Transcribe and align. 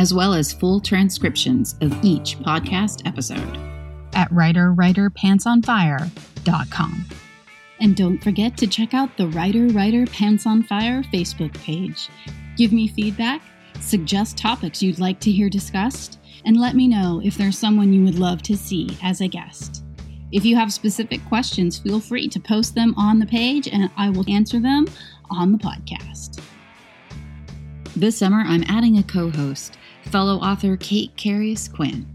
as 0.00 0.12
well 0.14 0.32
as 0.32 0.50
full 0.50 0.80
transcriptions 0.80 1.76
of 1.82 1.94
each 2.02 2.38
podcast 2.38 3.06
episode 3.06 3.58
at 4.14 4.30
writerwriterpantsonfire.com. 4.30 7.04
And 7.80 7.94
don't 7.94 8.18
forget 8.18 8.56
to 8.56 8.66
check 8.66 8.94
out 8.94 9.14
the 9.18 9.28
Writer 9.28 9.66
Writer 9.66 10.06
Pants 10.06 10.46
on 10.46 10.62
Fire 10.62 11.02
Facebook 11.12 11.52
page. 11.62 12.08
Give 12.56 12.72
me 12.72 12.88
feedback 12.88 13.42
suggest 13.80 14.38
topics 14.38 14.82
you'd 14.82 14.98
like 14.98 15.20
to 15.20 15.30
hear 15.30 15.48
discussed, 15.48 16.18
and 16.44 16.56
let 16.56 16.74
me 16.74 16.88
know 16.88 17.20
if 17.22 17.36
there's 17.36 17.56
someone 17.58 17.92
you 17.92 18.02
would 18.04 18.18
love 18.18 18.42
to 18.42 18.56
see 18.56 18.98
as 19.02 19.20
a 19.20 19.28
guest. 19.28 19.84
If 20.32 20.46
you 20.46 20.56
have 20.56 20.72
specific 20.72 21.24
questions, 21.26 21.78
feel 21.78 22.00
free 22.00 22.26
to 22.28 22.40
post 22.40 22.74
them 22.74 22.94
on 22.96 23.18
the 23.18 23.26
page 23.26 23.68
and 23.68 23.90
I 23.96 24.08
will 24.10 24.28
answer 24.30 24.60
them 24.60 24.86
on 25.28 25.52
the 25.52 25.58
podcast. 25.58 26.40
This 27.96 28.16
summer, 28.16 28.44
I'm 28.46 28.64
adding 28.68 28.98
a 28.98 29.02
co 29.02 29.30
host, 29.30 29.76
fellow 30.04 30.36
author 30.36 30.76
Kate 30.76 31.14
Karyus 31.16 31.72
Quinn. 31.72 32.06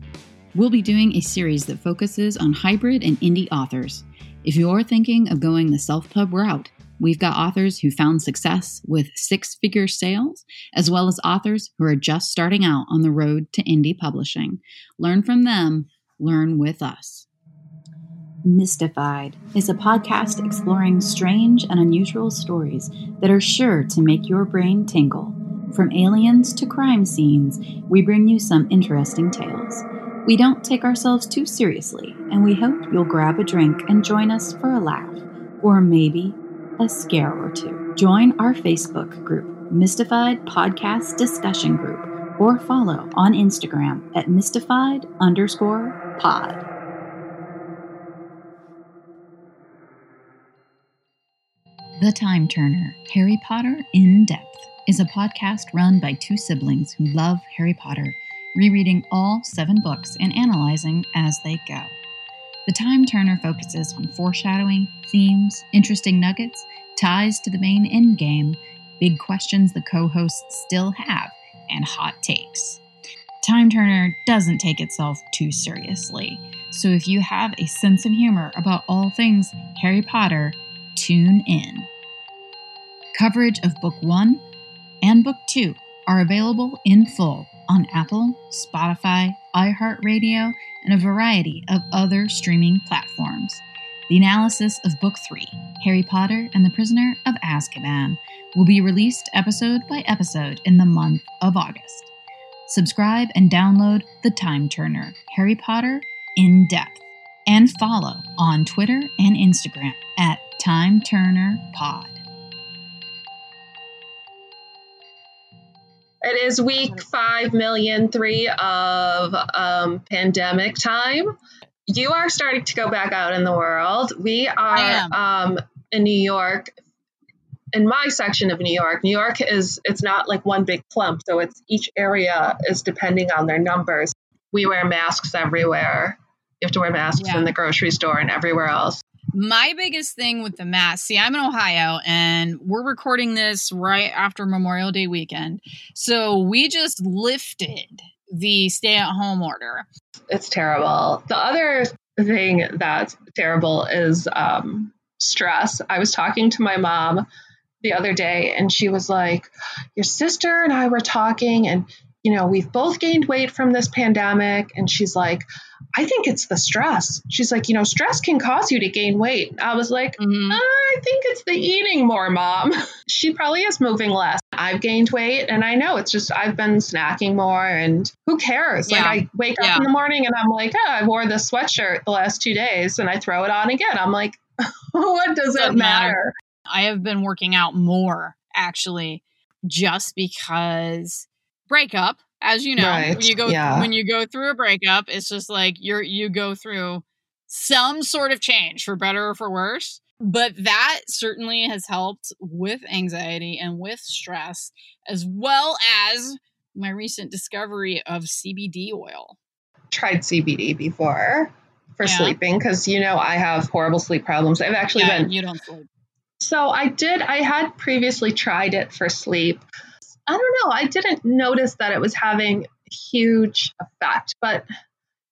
We'll 0.55 0.69
be 0.69 0.81
doing 0.81 1.15
a 1.15 1.21
series 1.21 1.65
that 1.65 1.79
focuses 1.79 2.37
on 2.37 2.53
hybrid 2.53 3.03
and 3.03 3.19
indie 3.21 3.47
authors. 3.51 4.03
If 4.43 4.55
you're 4.55 4.83
thinking 4.83 5.31
of 5.31 5.39
going 5.39 5.71
the 5.71 5.79
self 5.79 6.09
pub 6.09 6.33
route, 6.33 6.69
We've 6.99 7.19
got 7.19 7.35
authors 7.35 7.79
who 7.79 7.91
found 7.91 8.21
success 8.21 8.81
with 8.87 9.07
six 9.15 9.55
figure 9.55 9.87
sales, 9.87 10.45
as 10.73 10.89
well 10.89 11.07
as 11.07 11.19
authors 11.23 11.71
who 11.77 11.85
are 11.85 11.95
just 11.95 12.31
starting 12.31 12.63
out 12.63 12.85
on 12.89 13.01
the 13.01 13.11
road 13.11 13.51
to 13.53 13.63
indie 13.63 13.97
publishing. 13.97 14.59
Learn 14.97 15.21
from 15.21 15.43
them, 15.43 15.87
learn 16.19 16.57
with 16.57 16.81
us. 16.81 17.27
Mystified 18.45 19.35
is 19.55 19.69
a 19.69 19.73
podcast 19.73 20.45
exploring 20.45 21.01
strange 21.01 21.63
and 21.63 21.79
unusual 21.79 22.29
stories 22.29 22.89
that 23.19 23.31
are 23.31 23.41
sure 23.41 23.83
to 23.83 24.01
make 24.01 24.29
your 24.29 24.45
brain 24.45 24.85
tingle. 24.85 25.33
From 25.75 25.91
aliens 25.91 26.53
to 26.53 26.65
crime 26.65 27.05
scenes, 27.05 27.59
we 27.89 28.01
bring 28.01 28.29
you 28.29 28.39
some 28.39 28.65
interesting 28.71 29.29
tales. 29.29 29.83
We 30.25 30.37
don't 30.37 30.63
take 30.63 30.85
ourselves 30.85 31.27
too 31.27 31.45
seriously, 31.45 32.15
and 32.31 32.45
we 32.45 32.53
hope 32.53 32.81
you'll 32.93 33.03
grab 33.03 33.39
a 33.39 33.43
drink 33.43 33.81
and 33.89 34.03
join 34.03 34.31
us 34.31 34.53
for 34.53 34.71
a 34.71 34.79
laugh, 34.79 35.13
or 35.61 35.81
maybe 35.81 36.33
a 36.79 36.87
scare 36.87 37.33
or 37.33 37.51
two. 37.51 37.93
Join 37.97 38.39
our 38.39 38.53
Facebook 38.53 39.21
group, 39.25 39.69
Mystified 39.69 40.45
Podcast 40.45 41.17
Discussion 41.17 41.75
Group, 41.75 42.39
or 42.39 42.57
follow 42.59 43.09
on 43.15 43.33
Instagram 43.33 44.01
at 44.15 44.29
mystified 44.29 45.05
underscore 45.19 45.91
pod. 46.19 46.55
The 51.99 52.13
Time 52.13 52.47
Turner 52.47 52.95
Harry 53.13 53.37
Potter 53.45 53.81
in 53.93 54.25
Depth 54.25 54.55
is 54.87 54.99
a 54.99 55.05
podcast 55.05 55.73
run 55.73 55.99
by 55.99 56.13
two 56.13 56.37
siblings 56.37 56.93
who 56.93 57.05
love 57.05 57.39
Harry 57.57 57.73
Potter, 57.73 58.13
rereading 58.55 59.03
all 59.11 59.41
seven 59.43 59.81
books 59.81 60.15
and 60.19 60.35
analyzing 60.35 61.03
as 61.15 61.39
they 61.43 61.59
go. 61.67 61.81
The 62.67 62.73
Time 62.73 63.05
Turner 63.05 63.39
focuses 63.41 63.93
on 63.93 64.07
foreshadowing, 64.09 64.87
themes, 65.11 65.63
interesting 65.73 66.19
nuggets, 66.19 66.63
ties 66.99 67.39
to 67.41 67.49
the 67.49 67.57
main 67.57 67.89
endgame, 67.91 68.55
big 68.99 69.17
questions 69.17 69.73
the 69.73 69.81
co 69.81 70.07
hosts 70.07 70.43
still 70.65 70.91
have, 70.91 71.31
and 71.69 71.83
hot 71.83 72.21
takes. 72.21 72.79
Time 73.43 73.69
Turner 73.69 74.15
doesn't 74.27 74.59
take 74.59 74.79
itself 74.79 75.19
too 75.31 75.51
seriously, 75.51 76.39
so 76.71 76.89
if 76.89 77.07
you 77.07 77.21
have 77.21 77.53
a 77.57 77.65
sense 77.65 78.05
of 78.05 78.11
humor 78.11 78.51
about 78.55 78.83
all 78.87 79.09
things 79.09 79.51
Harry 79.81 80.01
Potter, 80.03 80.53
tune 80.95 81.43
in. 81.47 81.83
Coverage 83.17 83.59
of 83.63 83.73
Book 83.81 83.95
1 84.01 84.39
and 85.05 85.23
Book 85.23 85.37
2 85.49 85.75
are 86.07 86.21
available 86.21 86.81
in 86.83 87.05
full 87.05 87.45
on 87.69 87.85
Apple, 87.93 88.33
Spotify, 88.51 89.35
iHeartRadio, 89.55 90.51
and 90.83 90.93
a 90.93 90.97
variety 90.97 91.63
of 91.69 91.81
other 91.93 92.27
streaming 92.27 92.79
platforms. 92.87 93.53
The 94.09 94.17
analysis 94.17 94.79
of 94.83 94.99
Book 94.99 95.15
3, 95.27 95.45
Harry 95.83 96.01
Potter 96.01 96.49
and 96.55 96.65
the 96.65 96.71
Prisoner 96.71 97.15
of 97.27 97.35
Azkaban, 97.43 98.17
will 98.55 98.65
be 98.65 98.81
released 98.81 99.29
episode 99.35 99.81
by 99.87 100.03
episode 100.07 100.59
in 100.65 100.77
the 100.77 100.85
month 100.85 101.21
of 101.41 101.55
August. 101.55 102.11
Subscribe 102.67 103.27
and 103.35 103.51
download 103.51 104.01
The 104.23 104.31
Time 104.31 104.67
Turner 104.67 105.13
Harry 105.35 105.55
Potter 105.55 106.01
in 106.35 106.67
Depth 106.67 106.99
and 107.45 107.69
follow 107.79 108.15
on 108.39 108.65
Twitter 108.65 109.01
and 109.19 109.35
Instagram 109.37 109.93
at 110.17 110.39
Time 110.59 110.99
Turner 110.99 111.59
Pod. 111.75 112.14
It 116.25 116.41
is 116.41 116.59
week 116.59 117.03
five 117.03 117.53
million 117.53 118.09
three 118.09 118.47
of 118.47 119.35
um, 119.53 119.99
pandemic 119.99 120.73
time. 120.73 121.37
You 121.85 122.13
are 122.13 122.29
starting 122.29 122.63
to 122.63 122.73
go 122.73 122.89
back 122.89 123.13
out 123.13 123.33
in 123.33 123.43
the 123.43 123.51
world. 123.51 124.11
We 124.17 124.47
are 124.47 125.07
um, 125.13 125.59
in 125.91 126.01
New 126.01 126.19
York. 126.19 126.71
In 127.73 127.87
my 127.87 128.07
section 128.07 128.49
of 128.49 128.59
New 128.59 128.73
York, 128.73 129.03
New 129.03 129.11
York 129.11 129.39
is 129.39 129.79
it's 129.83 130.01
not 130.01 130.27
like 130.27 130.43
one 130.43 130.63
big 130.63 130.81
clump, 130.91 131.21
so 131.27 131.37
it's 131.37 131.61
each 131.69 131.91
area 131.95 132.57
is 132.63 132.81
depending 132.81 133.29
on 133.29 133.45
their 133.45 133.59
numbers. 133.59 134.11
We 134.51 134.65
wear 134.65 134.83
masks 134.83 135.35
everywhere. 135.35 136.17
You 136.59 136.65
have 136.65 136.71
to 136.71 136.79
wear 136.79 136.91
masks 136.91 137.27
yeah. 137.27 137.37
in 137.37 137.45
the 137.45 137.51
grocery 137.51 137.91
store 137.91 138.17
and 138.17 138.31
everywhere 138.31 138.67
else 138.67 139.03
my 139.35 139.73
biggest 139.77 140.15
thing 140.15 140.41
with 140.41 140.55
the 140.55 140.65
mask 140.65 141.05
see 141.05 141.17
i'm 141.17 141.35
in 141.35 141.41
ohio 141.41 141.99
and 142.05 142.59
we're 142.61 142.83
recording 142.83 143.35
this 143.35 143.71
right 143.71 144.11
after 144.15 144.45
memorial 144.45 144.91
day 144.91 145.07
weekend. 145.07 145.61
So 145.93 146.39
we 146.39 146.69
just 146.69 147.01
lifted 147.05 148.01
the 148.31 148.69
stay 148.69 148.95
at 148.95 149.11
home 149.11 149.41
order. 149.41 149.85
It's 150.29 150.49
terrible. 150.49 151.23
The 151.27 151.37
other 151.37 151.85
thing 152.17 152.67
that's 152.73 153.15
terrible 153.35 153.85
is 153.85 154.27
um, 154.31 154.93
stress. 155.19 155.81
I 155.89 155.99
was 155.99 156.11
talking 156.11 156.49
to 156.51 156.61
my 156.61 156.77
mom 156.77 157.27
the 157.81 157.93
other 157.93 158.13
day 158.13 158.55
and 158.57 158.71
she 158.71 158.89
was 158.89 159.09
like 159.09 159.47
your 159.95 160.03
sister 160.03 160.63
and 160.63 160.73
i 160.73 160.87
were 160.87 160.99
talking 160.99 161.67
and 161.67 161.85
you 162.23 162.33
know 162.33 162.47
we've 162.47 162.71
both 162.71 162.99
gained 162.99 163.25
weight 163.25 163.51
from 163.51 163.71
this 163.71 163.87
pandemic. 163.87 164.71
And 164.75 164.89
she's 164.89 165.15
like 165.15 165.43
I 165.97 166.05
think 166.05 166.27
it's 166.27 166.47
the 166.47 166.57
stress. 166.57 167.21
She's 167.29 167.51
like, 167.51 167.69
you 167.69 167.73
know, 167.73 167.83
stress 167.83 168.19
can 168.19 168.37
cause 168.37 168.69
you 168.69 168.79
to 168.81 168.89
gain 168.89 169.17
weight. 169.17 169.55
I 169.61 169.75
was 169.75 169.89
like, 169.89 170.17
mm-hmm. 170.17 170.51
I 170.51 170.95
think 171.01 171.23
it's 171.27 171.43
the 171.45 171.53
eating 171.53 172.05
more, 172.05 172.29
mom. 172.29 172.73
she 173.07 173.33
probably 173.33 173.61
is 173.61 173.79
moving 173.79 174.09
less. 174.09 174.39
I've 174.51 174.81
gained 174.81 175.09
weight 175.11 175.47
and 175.47 175.63
I 175.63 175.75
know 175.75 175.97
it's 175.97 176.11
just 176.11 176.31
I've 176.31 176.57
been 176.57 176.77
snacking 176.77 177.35
more 177.35 177.65
and 177.65 178.11
who 178.25 178.37
cares? 178.37 178.91
Yeah. 178.91 179.03
Like 179.03 179.23
I 179.23 179.29
wake 179.35 179.55
yeah. 179.61 179.73
up 179.73 179.77
in 179.77 179.83
the 179.83 179.89
morning 179.89 180.25
and 180.25 180.35
I'm 180.35 180.49
like, 180.49 180.73
oh, 180.75 180.91
I 180.91 181.05
wore 181.05 181.25
this 181.27 181.49
sweatshirt 181.49 182.03
the 182.05 182.11
last 182.11 182.41
two 182.41 182.53
days 182.53 182.99
and 182.99 183.09
I 183.09 183.19
throw 183.19 183.43
it 183.45 183.51
on 183.51 183.69
again. 183.69 183.97
I'm 183.97 184.11
like, 184.11 184.33
what 184.91 185.35
does 185.35 185.55
it 185.55 185.73
matter? 185.73 185.75
matter? 185.75 186.33
I 186.71 186.83
have 186.83 187.03
been 187.03 187.21
working 187.21 187.55
out 187.55 187.75
more 187.75 188.35
actually 188.55 189.23
just 189.65 190.15
because 190.15 191.27
breakup 191.67 192.17
as 192.45 192.63
you 192.63 192.75
know 192.75 192.87
right. 192.87 193.17
when 193.17 193.25
you 193.25 193.35
go 193.35 193.47
yeah. 193.47 193.79
when 193.79 193.91
you 193.91 194.05
go 194.05 194.25
through 194.25 194.51
a 194.51 194.55
breakup 194.55 195.05
it's 195.07 195.27
just 195.27 195.49
like 195.49 195.75
you're 195.79 196.01
you 196.01 196.29
go 196.29 196.55
through 196.55 197.03
some 197.47 198.03
sort 198.03 198.31
of 198.31 198.39
change 198.39 198.83
for 198.83 198.95
better 198.95 199.29
or 199.29 199.35
for 199.35 199.51
worse 199.51 200.01
but 200.19 200.53
that 200.63 201.01
certainly 201.07 201.67
has 201.67 201.85
helped 201.87 202.31
with 202.39 202.81
anxiety 202.89 203.59
and 203.59 203.77
with 203.79 203.99
stress 203.99 204.71
as 205.07 205.25
well 205.27 205.77
as 206.09 206.37
my 206.75 206.89
recent 206.89 207.31
discovery 207.31 208.01
of 208.05 208.23
CBD 208.23 208.93
oil 208.93 209.37
tried 209.91 210.19
CBD 210.19 210.77
before 210.77 211.51
for 211.97 212.05
yeah. 212.05 212.17
sleeping 212.17 212.57
because 212.57 212.87
you 212.87 212.99
know 212.99 213.17
I 213.17 213.35
have 213.35 213.69
horrible 213.69 213.99
sleep 213.99 214.25
problems 214.25 214.61
I've 214.61 214.73
actually 214.73 215.05
yeah, 215.05 215.21
been 215.21 215.31
you 215.31 215.41
don't 215.41 215.61
sleep 215.63 215.87
so 216.39 216.69
I 216.69 216.89
did 216.89 217.21
I 217.21 217.37
had 217.37 217.77
previously 217.77 218.31
tried 218.31 218.73
it 218.73 218.93
for 218.93 219.09
sleep 219.09 219.59
I 220.27 220.31
don't 220.31 220.55
know. 220.63 220.71
I 220.71 220.85
didn't 220.85 221.23
notice 221.25 221.75
that 221.79 221.91
it 221.91 222.01
was 222.01 222.13
having 222.13 222.65
huge 222.91 223.73
effect, 223.79 224.35
but 224.41 224.65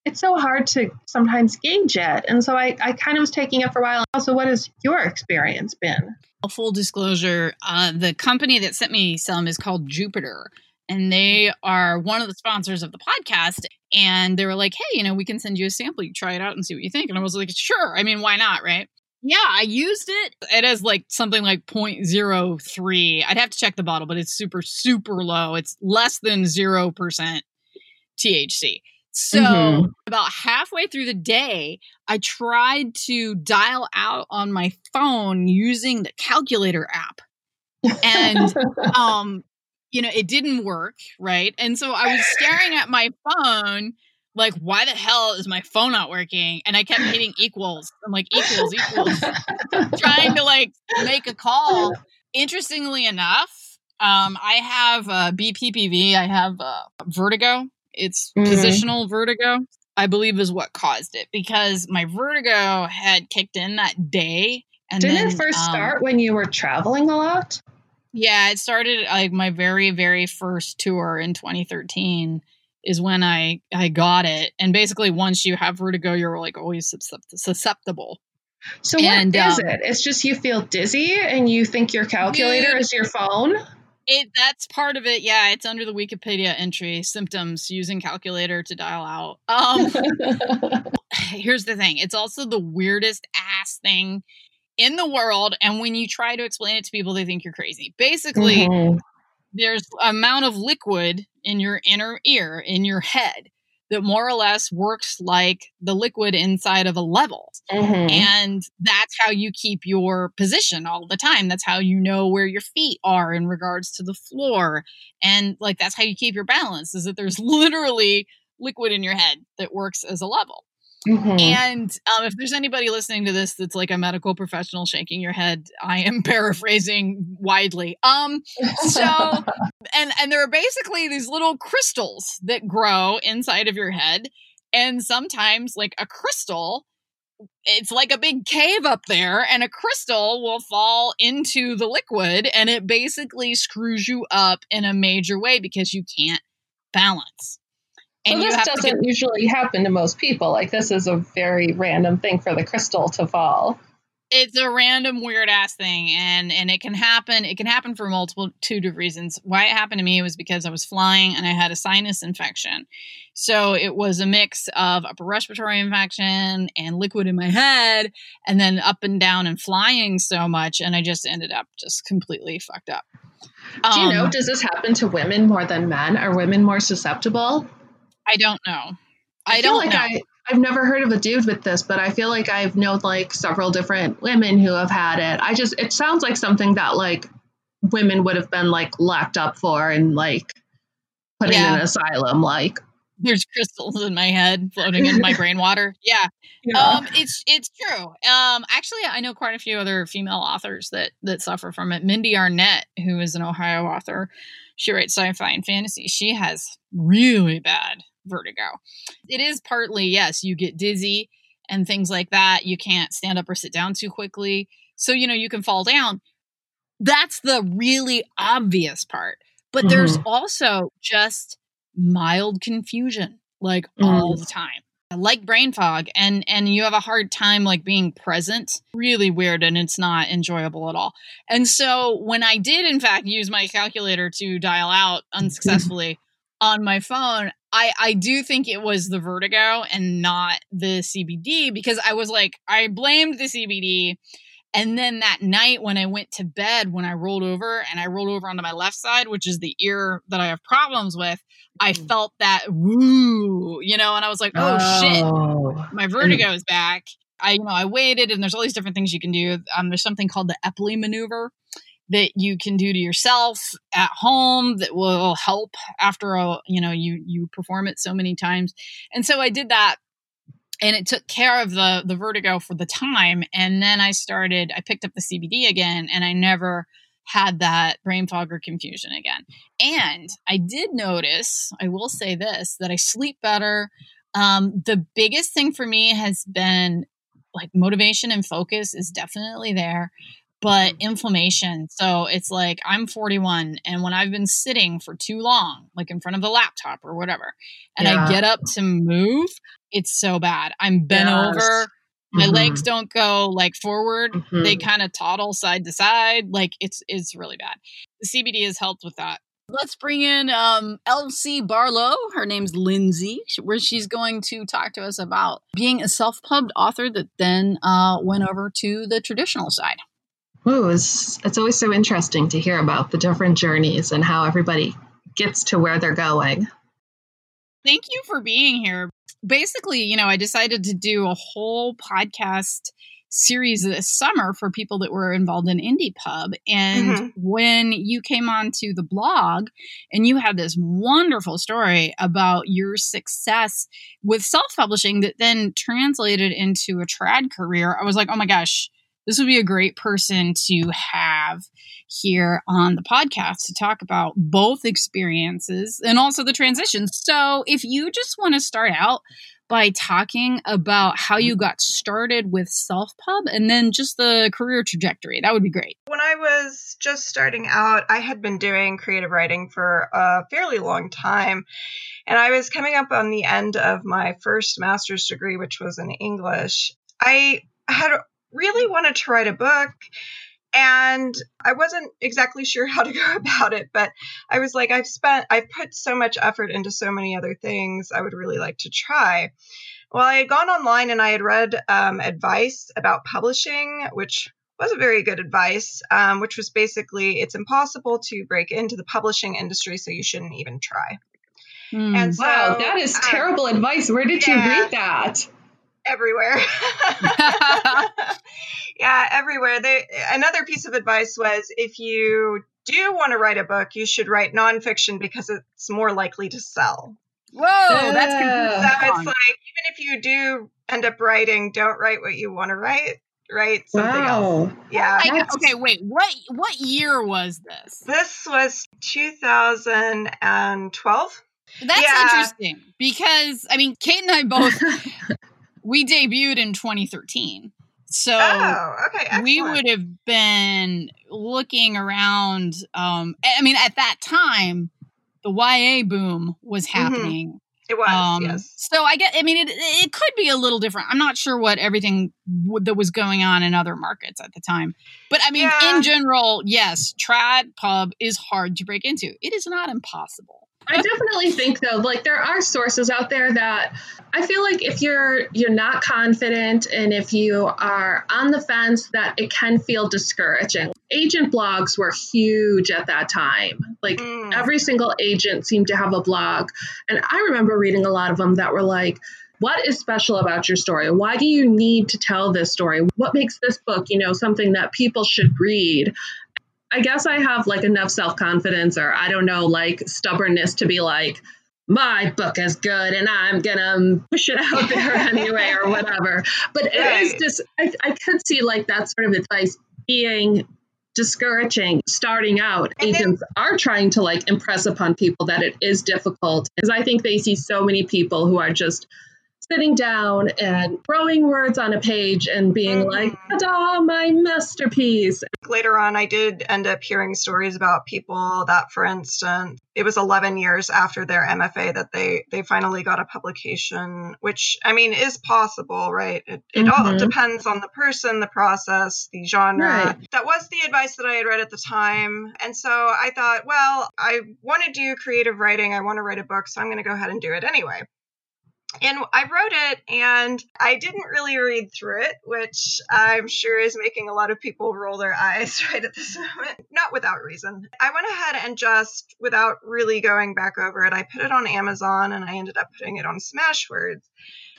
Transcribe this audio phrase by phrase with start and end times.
[0.06, 2.26] it's so hard to sometimes gauge it.
[2.28, 4.04] And so I, I kind of was taking it for a while.
[4.14, 6.16] Also, what has your experience been?
[6.52, 10.50] Full disclosure, uh, the company that sent me some is called Jupiter.
[10.90, 13.66] and they are one of the sponsors of the podcast.
[13.94, 16.04] And they were like, hey, you know, we can send you a sample.
[16.04, 17.10] You try it out and see what you think.
[17.10, 17.98] And I was like, sure.
[17.98, 18.64] I mean, why not?
[18.64, 18.90] Right.
[19.26, 20.36] Yeah, I used it.
[20.52, 23.24] It has like something like 0.03.
[23.26, 25.56] I'd have to check the bottle, but it's super, super low.
[25.56, 27.42] It's less than 0%
[28.18, 28.82] THC.
[29.16, 29.86] So, mm-hmm.
[30.08, 36.12] about halfway through the day, I tried to dial out on my phone using the
[36.18, 37.22] calculator app.
[38.04, 38.54] And
[38.96, 39.44] um
[39.94, 41.54] you know, it didn't work, right?
[41.60, 43.94] And so I was staring at my phone
[44.36, 46.62] like why the hell is my phone not working?
[46.66, 47.92] And i kept hitting equals.
[48.06, 49.20] I'm like equals equals.
[50.00, 51.94] Trying to like make a call.
[52.34, 53.64] Interestingly enough
[54.00, 57.66] um i have uh bppv i have uh, vertigo.
[57.94, 58.52] It's mm-hmm.
[58.52, 59.60] positional vertigo
[59.96, 65.02] i believe is what caused it because my vertigo had kicked in that day and
[65.02, 67.62] didn't then, it first um, start when you were traveling a lot?
[68.12, 72.42] Yeah, it started like my very very first tour in 2013
[72.84, 74.52] is when I I got it.
[74.60, 76.94] And basically once you have vertigo you're like always
[77.36, 78.20] susceptible.
[78.82, 79.82] So and, what is um, it?
[79.84, 83.56] It's just you feel dizzy and you think your calculator dude, is your phone?
[84.08, 85.22] It that's part of it.
[85.22, 89.40] Yeah, it's under the Wikipedia entry symptoms using calculator to dial out.
[89.48, 90.84] Um
[91.14, 91.98] here's the thing.
[91.98, 94.24] It's also the weirdest ass thing
[94.78, 97.54] in the world and when you try to explain it to people they think you're
[97.54, 98.98] crazy basically mm-hmm.
[99.54, 103.50] There's amount of liquid in your inner ear in your head
[103.90, 107.52] that more or less works like the liquid inside of a level.
[107.72, 108.10] Mm-hmm.
[108.10, 111.48] and that's how you keep your position all the time.
[111.48, 114.84] That's how you know where your feet are in regards to the floor.
[115.24, 118.28] And like that's how you keep your balance is that there's literally
[118.60, 120.66] liquid in your head that works as a level
[121.08, 121.40] Mm-hmm.
[121.40, 125.34] And um, if there's anybody listening to this that's like a medical professional shaking your
[125.34, 127.98] head, I am paraphrasing widely.
[128.04, 128.42] Um,
[128.88, 129.02] so
[129.96, 134.30] and and there are basically these little crystals that grow inside of your head,
[134.72, 136.86] and sometimes like a crystal.
[137.66, 142.48] It's like a big cave up there, and a crystal will fall into the liquid,
[142.54, 146.42] and it basically screws you up in a major way because you can't
[146.94, 147.60] balance.
[148.26, 150.52] And so this doesn't get- usually happen to most people.
[150.52, 153.80] Like this is a very random thing for the crystal to fall.
[154.36, 157.46] It's a random weird ass thing, and and it can happen.
[157.46, 159.40] It can happen for multiple two of reasons.
[159.44, 162.24] Why it happened to me was because I was flying and I had a sinus
[162.24, 162.88] infection.
[163.36, 168.12] So it was a mix of upper respiratory infection and liquid in my head,
[168.48, 172.04] and then up and down and flying so much, and I just ended up just
[172.06, 173.04] completely fucked up.
[173.92, 174.24] Do you know?
[174.26, 176.18] Um, does this happen to women more than men?
[176.18, 177.68] Are women more susceptible?
[178.28, 178.92] I don't know.
[179.46, 179.98] I, I don't like know.
[179.98, 183.00] I, I've never heard of a dude with this, but I feel like I've known
[183.04, 185.40] like several different women who have had it.
[185.42, 187.30] I just it sounds like something that like
[187.82, 190.52] women would have been like locked up for and like
[191.40, 191.70] put yeah.
[191.70, 192.42] in an asylum.
[192.42, 192.80] Like
[193.20, 195.96] there's crystals in my head floating in my brain water.
[196.04, 196.28] Yeah.
[196.66, 196.80] yeah.
[196.80, 198.06] Um it's it's true.
[198.06, 202.06] Um actually I know quite a few other female authors that that suffer from it.
[202.06, 204.30] Mindee Arnett, who is an Ohio author,
[204.76, 206.08] she writes sci-fi and fantasy.
[206.08, 208.80] She has really bad vertigo.
[209.28, 211.30] It is partly, yes, you get dizzy
[211.70, 212.66] and things like that.
[212.66, 214.68] You can't stand up or sit down too quickly.
[214.96, 216.22] So, you know, you can fall down.
[217.00, 219.38] That's the really obvious part.
[219.72, 219.90] But mm-hmm.
[219.90, 221.58] there's also just
[221.96, 224.06] mild confusion, like mm.
[224.06, 224.70] all the time.
[225.16, 228.82] Like brain fog, and and you have a hard time like being present.
[228.96, 231.14] Really weird, and it's not enjoyable at all.
[231.48, 236.18] And so when I did, in fact, use my calculator to dial out unsuccessfully
[236.62, 241.74] on my phone, I I do think it was the vertigo and not the CBD
[241.74, 244.16] because I was like I blamed the CBD
[244.76, 248.06] and then that night when I went to bed when I rolled over and I
[248.08, 251.42] rolled over onto my left side which is the ear that I have problems with
[251.80, 252.08] I mm.
[252.08, 255.02] felt that woo you know and I was like oh, oh.
[255.02, 257.08] shit my vertigo is back
[257.40, 259.90] I you know I waited and there's all these different things you can do um
[259.90, 261.52] there's something called the Epley maneuver
[262.10, 266.92] that you can do to yourself at home that will help after a you know
[266.92, 268.74] you you perform it so many times.
[269.14, 269.98] And so i did that
[270.82, 274.72] and it took care of the the vertigo for the time and then i started
[274.76, 276.86] i picked up the cbd again and i never
[277.26, 279.46] had that brain fog or confusion again.
[279.80, 283.90] And i did notice i will say this that i sleep better.
[284.36, 287.06] Um, the biggest thing for me has been
[287.54, 290.12] like motivation and focus is definitely there
[290.64, 291.02] but mm-hmm.
[291.02, 291.88] inflammation.
[291.92, 296.22] So it's like I'm 41 and when I've been sitting for too long, like in
[296.22, 297.54] front of the laptop or whatever,
[297.98, 298.26] and yeah.
[298.26, 299.50] I get up to move,
[299.92, 300.72] it's so bad.
[300.80, 301.48] I'm bent yes.
[301.48, 301.88] over.
[302.36, 302.56] My mm-hmm.
[302.56, 304.34] legs don't go like forward.
[304.34, 304.64] Mm-hmm.
[304.64, 306.46] They kind of toddle side to side.
[306.50, 307.76] Like it's it's really bad.
[308.22, 309.42] The CBD has helped with that.
[309.70, 311.62] let's bring in um, L.C.
[311.62, 312.16] Barlow.
[312.34, 317.10] Her name's Lindsay, where she's going to talk to us about being a self-pubbed author
[317.10, 319.98] that then uh, went over to the traditional side.
[320.68, 324.96] Ooh, it's, it's always so interesting to hear about the different journeys and how everybody
[325.36, 326.68] gets to where they're going.
[327.86, 329.10] Thank you for being here.
[329.46, 332.92] Basically, you know, I decided to do a whole podcast
[333.34, 337.28] series this summer for people that were involved in indie pub and mm-hmm.
[337.36, 339.70] when you came onto the blog
[340.12, 343.88] and you had this wonderful story about your success
[344.22, 348.92] with self-publishing that then translated into a trad career i was like oh my gosh
[349.26, 351.64] this would be a great person to have
[352.08, 357.08] here on the podcast to talk about both experiences and also the transition.
[357.08, 359.22] So, if you just want to start out
[359.70, 364.84] by talking about how you got started with self pub and then just the career
[364.84, 365.98] trajectory, that would be great.
[366.06, 370.80] When I was just starting out, I had been doing creative writing for a fairly
[370.80, 371.66] long time.
[372.28, 375.98] And I was coming up on the end of my first master's degree, which was
[375.98, 376.94] in English.
[377.20, 378.20] I had
[378.54, 379.92] really wanted to write a book
[380.74, 384.12] and I wasn't exactly sure how to go about it, but
[384.50, 388.12] I was like, I've spent, I've put so much effort into so many other things.
[388.14, 389.52] I would really like to try.
[390.12, 395.00] Well, I had gone online and I had read um, advice about publishing, which wasn't
[395.00, 399.98] very good advice, um, which was basically it's impossible to break into the publishing industry,
[399.98, 401.18] so you shouldn't even try.
[401.92, 404.10] Mm, and so, wow, that is um, terrible um, advice.
[404.10, 405.48] Where did yeah, you read that?
[406.06, 406.56] Everywhere.
[409.00, 409.82] yeah, everywhere.
[409.82, 414.06] They another piece of advice was if you do want to write a book, you
[414.06, 417.16] should write nonfiction because it's more likely to sell.
[417.54, 418.40] Whoa, that's so
[419.08, 422.76] it's like even if you do end up writing, don't write what you want to
[422.76, 423.20] write.
[423.52, 424.64] Write something wow.
[424.64, 424.72] else.
[424.90, 425.20] Yeah.
[425.22, 426.00] I, okay, wait.
[426.02, 428.00] What what year was this?
[428.00, 431.44] This was 2012.
[431.86, 432.24] That's yeah.
[432.24, 434.82] interesting because I mean, Kate and I both
[435.84, 437.72] we debuted in 2013.
[438.06, 442.76] So oh, okay, we would have been looking around.
[442.94, 444.92] Um, I mean, at that time,
[445.44, 446.98] the YA boom was mm-hmm.
[446.98, 447.48] happening.
[447.48, 447.58] Mm-hmm.
[447.90, 448.74] It was, um, yes.
[448.78, 449.34] So I get.
[449.36, 451.08] I mean, it it could be a little different.
[451.10, 452.32] I'm not sure what everything
[452.66, 454.96] w- that was going on in other markets at the time,
[455.30, 455.96] but I mean, yeah.
[455.96, 459.34] in general, yes, trad pub is hard to break into.
[459.42, 460.70] It is not impossible.
[460.88, 463.96] I definitely think though, like there are sources out there that
[464.34, 469.10] I feel like if you're you're not confident and if you are on the fence,
[469.14, 470.92] that it can feel discouraging.
[471.12, 473.98] Agent blogs were huge at that time.
[474.02, 474.54] Like mm.
[474.54, 476.70] every single agent seemed to have a blog,
[477.08, 479.20] and I remember reading a lot of them that were like.
[479.60, 481.10] What is special about your story?
[481.10, 483.08] Why do you need to tell this story?
[483.16, 486.16] What makes this book, you know, something that people should read?
[486.94, 490.86] I guess I have like enough self confidence or I don't know, like stubbornness to
[490.86, 491.42] be like,
[491.88, 496.44] my book is good and I'm gonna push it out there anyway or whatever.
[496.74, 497.24] But it right.
[497.24, 500.68] is just, I, I could see like that sort of advice being
[501.16, 502.94] discouraging starting out.
[503.00, 506.90] And Agents then, are trying to like impress upon people that it is difficult because
[506.90, 509.08] I think they see so many people who are just
[509.74, 513.10] sitting down and throwing words on a page and being mm-hmm.
[513.10, 515.44] like, ta my masterpiece.
[515.68, 520.18] Later on, I did end up hearing stories about people that, for instance, it was
[520.18, 525.14] 11 years after their MFA that they, they finally got a publication, which, I mean,
[525.14, 526.44] is possible, right?
[526.46, 527.08] It, it mm-hmm.
[527.08, 529.88] all depends on the person, the process, the genre.
[529.88, 530.32] Right.
[530.32, 532.54] That was the advice that I had read at the time.
[532.64, 535.94] And so I thought, well, I want to do creative writing.
[535.94, 537.64] I want to write a book, so I'm going to go ahead and do it
[537.64, 538.04] anyway
[539.02, 543.98] and I wrote it and I didn't really read through it, which I'm sure is
[544.00, 546.86] making a lot of people roll their eyes right at this moment.
[546.92, 547.90] Not without reason.
[548.00, 551.68] I went ahead and just, without really going back over it, I put it on
[551.68, 554.22] Amazon and I ended up putting it on Smashwords.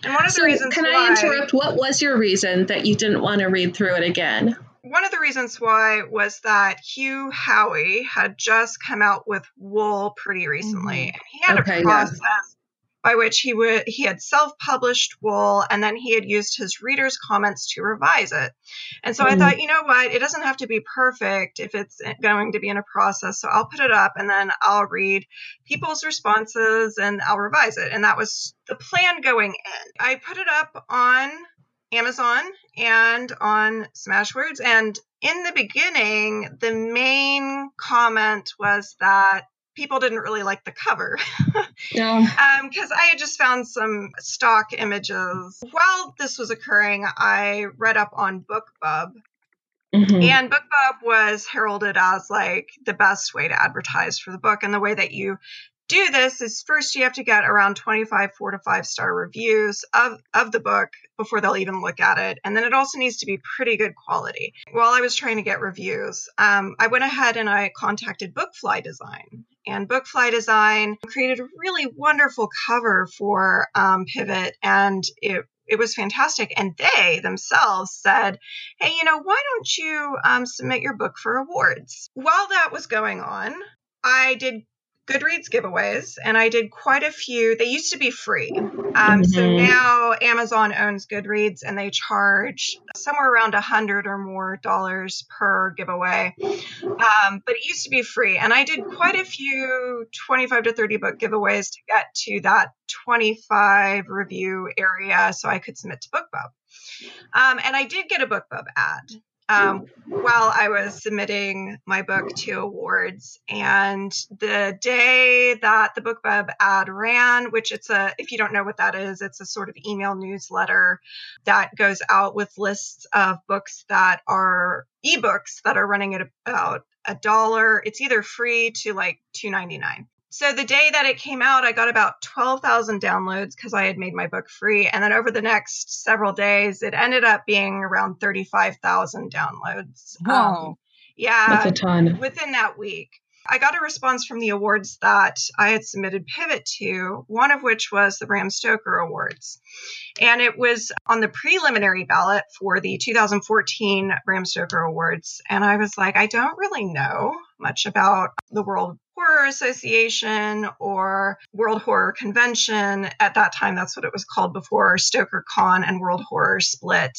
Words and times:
And 0.05 0.15
one 0.15 0.27
of 0.27 0.33
so 0.33 0.43
the 0.43 0.47
reasons 0.47 0.75
Can 0.75 0.87
I 0.87 1.09
interrupt? 1.09 1.53
What 1.53 1.77
was 1.77 2.03
your 2.03 2.19
reason 2.19 2.67
that 2.67 2.87
you 2.87 2.95
didn't 2.95 3.23
want 3.23 3.41
to 3.41 3.47
read 3.47 3.75
through 3.75 3.97
it 3.97 4.05
again? 4.05 4.57
One 4.83 5.05
of 5.05 5.11
the 5.11 5.19
reasons 5.19 5.59
why 5.61 6.03
was 6.03 6.41
that 6.45 6.79
Hugh 6.81 7.33
Howey 7.35 8.05
had 8.05 8.37
just 8.37 8.79
come 8.87 9.01
out 9.01 9.27
with 9.27 9.45
Wool 9.57 10.13
pretty 10.15 10.47
recently. 10.47 11.07
Mm-hmm. 11.07 11.19
He 11.33 11.41
had 11.43 11.61
okay, 11.61 11.81
a 11.81 11.83
process 11.83 12.19
yeah 12.21 12.54
by 13.05 13.15
which 13.17 13.41
he 13.41 13.53
would 13.53 13.85
he 13.87 14.05
had 14.05 14.23
self-published 14.23 15.19
Wool 15.21 15.63
and 15.71 15.83
then 15.83 15.95
he 15.95 16.15
had 16.15 16.25
used 16.25 16.57
his 16.57 16.81
readers' 16.81 17.19
comments 17.19 17.75
to 17.75 17.83
revise 17.83 18.33
it. 18.33 18.51
And 19.05 19.15
so 19.15 19.25
mm. 19.25 19.29
I 19.29 19.37
thought, 19.37 19.61
you 19.61 19.69
know 19.69 19.83
what, 19.85 20.11
it 20.11 20.19
doesn't 20.21 20.43
have 20.43 20.57
to 20.57 20.67
be 20.67 20.81
perfect 20.95 21.61
if 21.61 21.75
it's 21.75 22.01
going 22.23 22.53
to 22.53 22.61
be 22.61 22.69
in 22.71 22.79
a 22.79 22.83
process. 22.83 23.41
So 23.41 23.49
I'll 23.49 23.67
put 23.67 23.81
it 23.81 23.93
up 23.93 24.15
and 24.17 24.29
then 24.29 24.51
I'll 24.63 24.87
read 24.87 25.27
people's 25.67 26.03
responses 26.03 26.97
and 26.97 27.21
I'll 27.21 27.39
revise 27.39 27.77
it. 27.77 27.93
And 27.93 28.05
that 28.05 28.17
was 28.17 28.55
the 28.69 28.75
plan 28.75 29.21
going 29.21 29.53
in. 29.53 29.91
I 30.01 30.17
put 30.17 30.39
it 30.39 30.49
up 30.49 30.87
on 30.89 31.31
Amazon 31.93 32.43
and 32.79 33.31
on 33.39 33.87
Smashwords. 33.95 34.65
And 34.65 34.99
in 35.21 35.43
the 35.43 35.53
beginning, 35.55 36.57
the 36.59 36.73
main 36.73 37.71
comment 37.79 38.53
was 38.59 38.97
that 39.01 39.45
people 39.75 40.01
didn't 40.01 40.19
really 40.19 40.43
like 40.43 40.65
the 40.65 40.73
cover. 40.73 41.19
yeah. 41.93 42.61
Because 42.63 42.91
um, 42.91 42.99
I 42.99 43.07
had 43.07 43.19
just 43.19 43.39
found 43.39 43.67
some 43.67 44.11
stock 44.19 44.73
images. 44.73 45.63
While 45.71 46.15
this 46.19 46.39
was 46.39 46.51
occurring, 46.51 47.05
I 47.07 47.67
read 47.77 47.97
up 47.97 48.11
on 48.15 48.45
BookBub. 48.45 49.13
Mm-hmm. 49.95 50.23
And 50.23 50.51
BookBub 50.51 51.05
was 51.05 51.47
heralded 51.47 51.97
as 51.97 52.29
like 52.29 52.69
the 52.85 52.95
best 52.95 53.33
way 53.33 53.47
to 53.47 53.63
advertise 53.63 54.19
for 54.19 54.33
the 54.33 54.39
book. 54.39 54.63
And 54.63 54.75
the 54.75 54.81
way 54.81 54.95
that 54.95 55.13
you 55.13 55.39
do 55.89 56.11
this 56.11 56.41
is 56.41 56.65
first 56.67 56.95
you 56.95 57.05
have 57.05 57.13
to 57.13 57.25
get 57.25 57.45
around 57.45 57.77
25 57.77 58.31
four 58.37 58.51
to 58.53 58.59
five 58.59 58.87
star 58.87 59.15
reviews 59.15 59.85
of, 59.93 60.19
of 60.33 60.51
the 60.51 60.61
book 60.61 60.89
before 61.17 61.41
they'll 61.41 61.57
even 61.57 61.81
look 61.81 62.01
at 62.01 62.19
it. 62.19 62.39
And 62.45 62.57
then 62.57 62.65
it 62.65 62.73
also 62.73 62.99
needs 62.99 63.19
to 63.19 63.27
be 63.27 63.39
pretty 63.57 63.77
good 63.77 63.95
quality. 63.95 64.55
While 64.73 64.93
I 64.93 65.01
was 65.01 65.15
trying 65.15 65.37
to 65.37 65.43
get 65.43 65.61
reviews, 65.61 66.29
um, 66.39 66.75
I 66.79 66.89
went 66.89 67.05
ahead 67.05 67.37
and 67.37 67.49
I 67.49 67.71
contacted 67.77 68.35
Bookfly 68.35 68.83
Design. 68.83 69.45
And 69.67 69.89
Bookfly 69.89 70.31
Design 70.31 70.97
created 71.07 71.41
a 71.41 71.49
really 71.59 71.87
wonderful 71.97 72.49
cover 72.67 73.09
for 73.19 73.69
um, 73.75 74.05
Pivot, 74.07 74.57
and 74.63 75.03
it 75.23 75.45
it 75.67 75.79
was 75.79 75.95
fantastic. 75.95 76.53
And 76.59 76.77
they 76.77 77.21
themselves 77.21 77.99
said, 77.99 78.39
hey, 78.79 78.93
you 78.97 79.05
know, 79.05 79.21
why 79.23 79.41
don't 79.53 79.79
you 79.79 80.17
um, 80.25 80.45
submit 80.45 80.83
your 80.83 80.95
book 80.95 81.15
for 81.17 81.37
awards? 81.37 82.11
While 82.15 82.49
that 82.49 82.71
was 82.71 82.87
going 82.87 83.21
on, 83.21 83.55
I 84.03 84.35
did 84.35 84.65
Goodreads 85.07 85.51
giveaways, 85.51 86.17
and 86.23 86.39
I 86.39 86.49
did 86.49 86.71
quite 86.71 87.03
a 87.03 87.13
few. 87.13 87.57
They 87.57 87.67
used 87.67 87.93
to 87.93 87.99
be 87.99 88.11
free. 88.11 88.53
Um, 88.57 88.65
mm-hmm. 88.95 89.23
So 89.25 89.57
now 89.57 90.15
Amazon 90.21 90.73
owns 90.73 91.07
Goodreads 91.07 91.61
and 91.67 91.77
they 91.77 91.91
charge 91.91 92.79
somewhere 92.97 93.31
around 93.31 93.55
a 93.55 93.61
hundred 93.61 94.07
or 94.07 94.17
more 94.17 94.59
dollars 94.63 95.27
per 95.39 95.75
giveaway. 95.77 96.35
Um, 96.43 97.43
but 97.45 97.57
it 97.57 97.67
used 97.67 97.85
to 97.85 97.91
be 97.91 98.03
free. 98.03 98.39
And 98.39 98.53
I 98.53 98.65
did 98.65 98.85
quite 98.85 99.17
a 99.17 99.25
few 99.25 100.07
25 100.27 100.65
to 100.65 100.73
30 100.73 100.97
book 100.97 101.19
giveaways 101.19 101.71
to 101.73 101.81
get 101.87 102.07
to 102.25 102.41
that 102.43 102.69
25 103.05 104.07
review 104.09 104.71
area 104.79 105.33
so 105.35 105.49
I 105.49 105.59
could 105.59 105.77
submit 105.77 106.01
to 106.03 106.09
BookBub. 106.11 106.51
Um, 107.35 107.61
and 107.63 107.77
I 107.77 107.85
did 107.85 108.09
get 108.09 108.23
a 108.23 108.27
BookBub 108.27 108.65
ad 108.77 109.11
um, 109.49 109.87
while 110.07 110.53
I 110.55 110.69
was 110.69 111.03
submitting 111.03 111.79
my 111.87 112.03
book 112.03 112.35
to 112.37 112.53
awards. 112.61 113.39
And 113.49 114.13
the 114.31 114.77
day 114.81 115.55
that 115.61 115.95
the 115.95 116.01
BookBub 116.01 116.51
ad 116.61 116.89
ran, 116.89 117.51
which 117.51 117.73
it's 117.73 117.91
a, 117.91 118.15
if 118.19 118.33
you 118.33 118.39
don't 118.39 118.53
know 118.53 118.65
what 118.65 118.79
that 118.79 118.95
is, 118.95 119.21
it's 119.21 119.41
a 119.41 119.47
sort 119.47 119.69
of 119.69 119.77
email 119.87 120.15
newsletter 120.15 121.01
that 121.45 121.75
goes 121.77 122.01
out 122.09 122.35
with 122.35 122.57
lists 122.57 123.07
of 123.13 123.39
books 123.47 123.85
that 123.89 124.21
are 124.27 124.87
ebooks 125.05 125.61
that 125.65 125.77
are 125.77 125.87
running 125.87 126.15
at 126.15 126.27
about 126.47 126.83
a 127.07 127.15
dollar. 127.15 127.83
It's 127.85 128.01
either 128.01 128.23
free 128.23 128.73
to 128.83 128.95
like 128.95 129.19
two 129.35 129.51
ninety 129.51 129.79
nine. 129.79 130.07
So 130.35 130.53
the 130.53 130.65
day 130.65 130.91
that 130.91 131.07
it 131.07 131.19
came 131.19 131.43
out, 131.43 131.63
I 131.63 131.71
got 131.71 131.89
about 131.89 132.21
12,000 132.23 133.01
downloads 133.01 133.55
because 133.55 133.73
I 133.73 133.85
had 133.85 133.97
made 133.97 134.15
my 134.15 134.27
book 134.27 134.49
free. 134.49 134.89
And 134.89 135.01
then 135.01 135.13
over 135.13 135.31
the 135.31 135.41
next 135.41 136.03
several 136.03 136.33
days, 136.33 136.83
it 136.83 136.93
ended 136.93 137.23
up 137.23 137.47
being 137.47 137.75
around 137.75 138.17
35,000 138.17 139.33
downloads. 139.33 140.17
Wow. 140.27 140.67
Um, 140.67 140.75
yeah. 141.17 141.63
That's 141.63 141.81
a 141.81 141.85
ton. 141.85 142.19
Within 142.19 142.51
that 142.51 142.77
week. 142.77 143.11
I 143.49 143.59
got 143.59 143.77
a 143.77 143.81
response 143.81 144.25
from 144.27 144.41
the 144.41 144.49
awards 144.49 144.99
that 145.03 145.39
I 145.57 145.69
had 145.69 145.85
submitted 145.85 146.27
Pivot 146.27 146.65
to, 146.79 147.25
one 147.29 147.53
of 147.53 147.63
which 147.63 147.93
was 147.93 148.17
the 148.17 148.27
Bram 148.27 148.51
Stoker 148.51 148.97
Awards. 148.97 149.61
And 150.21 150.41
it 150.41 150.59
was 150.59 150.91
on 151.07 151.21
the 151.21 151.29
preliminary 151.29 152.05
ballot 152.05 152.43
for 152.59 152.81
the 152.81 152.99
2014 153.01 154.13
Bram 154.25 154.47
Stoker 154.47 154.81
Awards. 154.81 155.43
And 155.49 155.63
I 155.63 155.77
was 155.77 155.97
like, 155.97 156.17
I 156.17 156.27
don't 156.27 156.59
really 156.59 156.87
know 156.87 157.35
much 157.59 157.87
about 157.87 158.31
the 158.51 158.63
World 158.63 158.99
Horror 159.17 159.47
Association 159.47 160.69
or 160.81 161.39
World 161.53 161.83
Horror 161.83 162.13
Convention. 162.13 163.09
At 163.21 163.35
that 163.35 163.55
time, 163.55 163.75
that's 163.77 163.97
what 163.97 164.05
it 164.05 164.13
was 164.13 164.25
called 164.25 164.53
before 164.53 164.99
Stoker 164.99 165.45
Con 165.49 165.85
and 165.85 166.01
World 166.01 166.23
Horror 166.29 166.61
split 166.61 167.17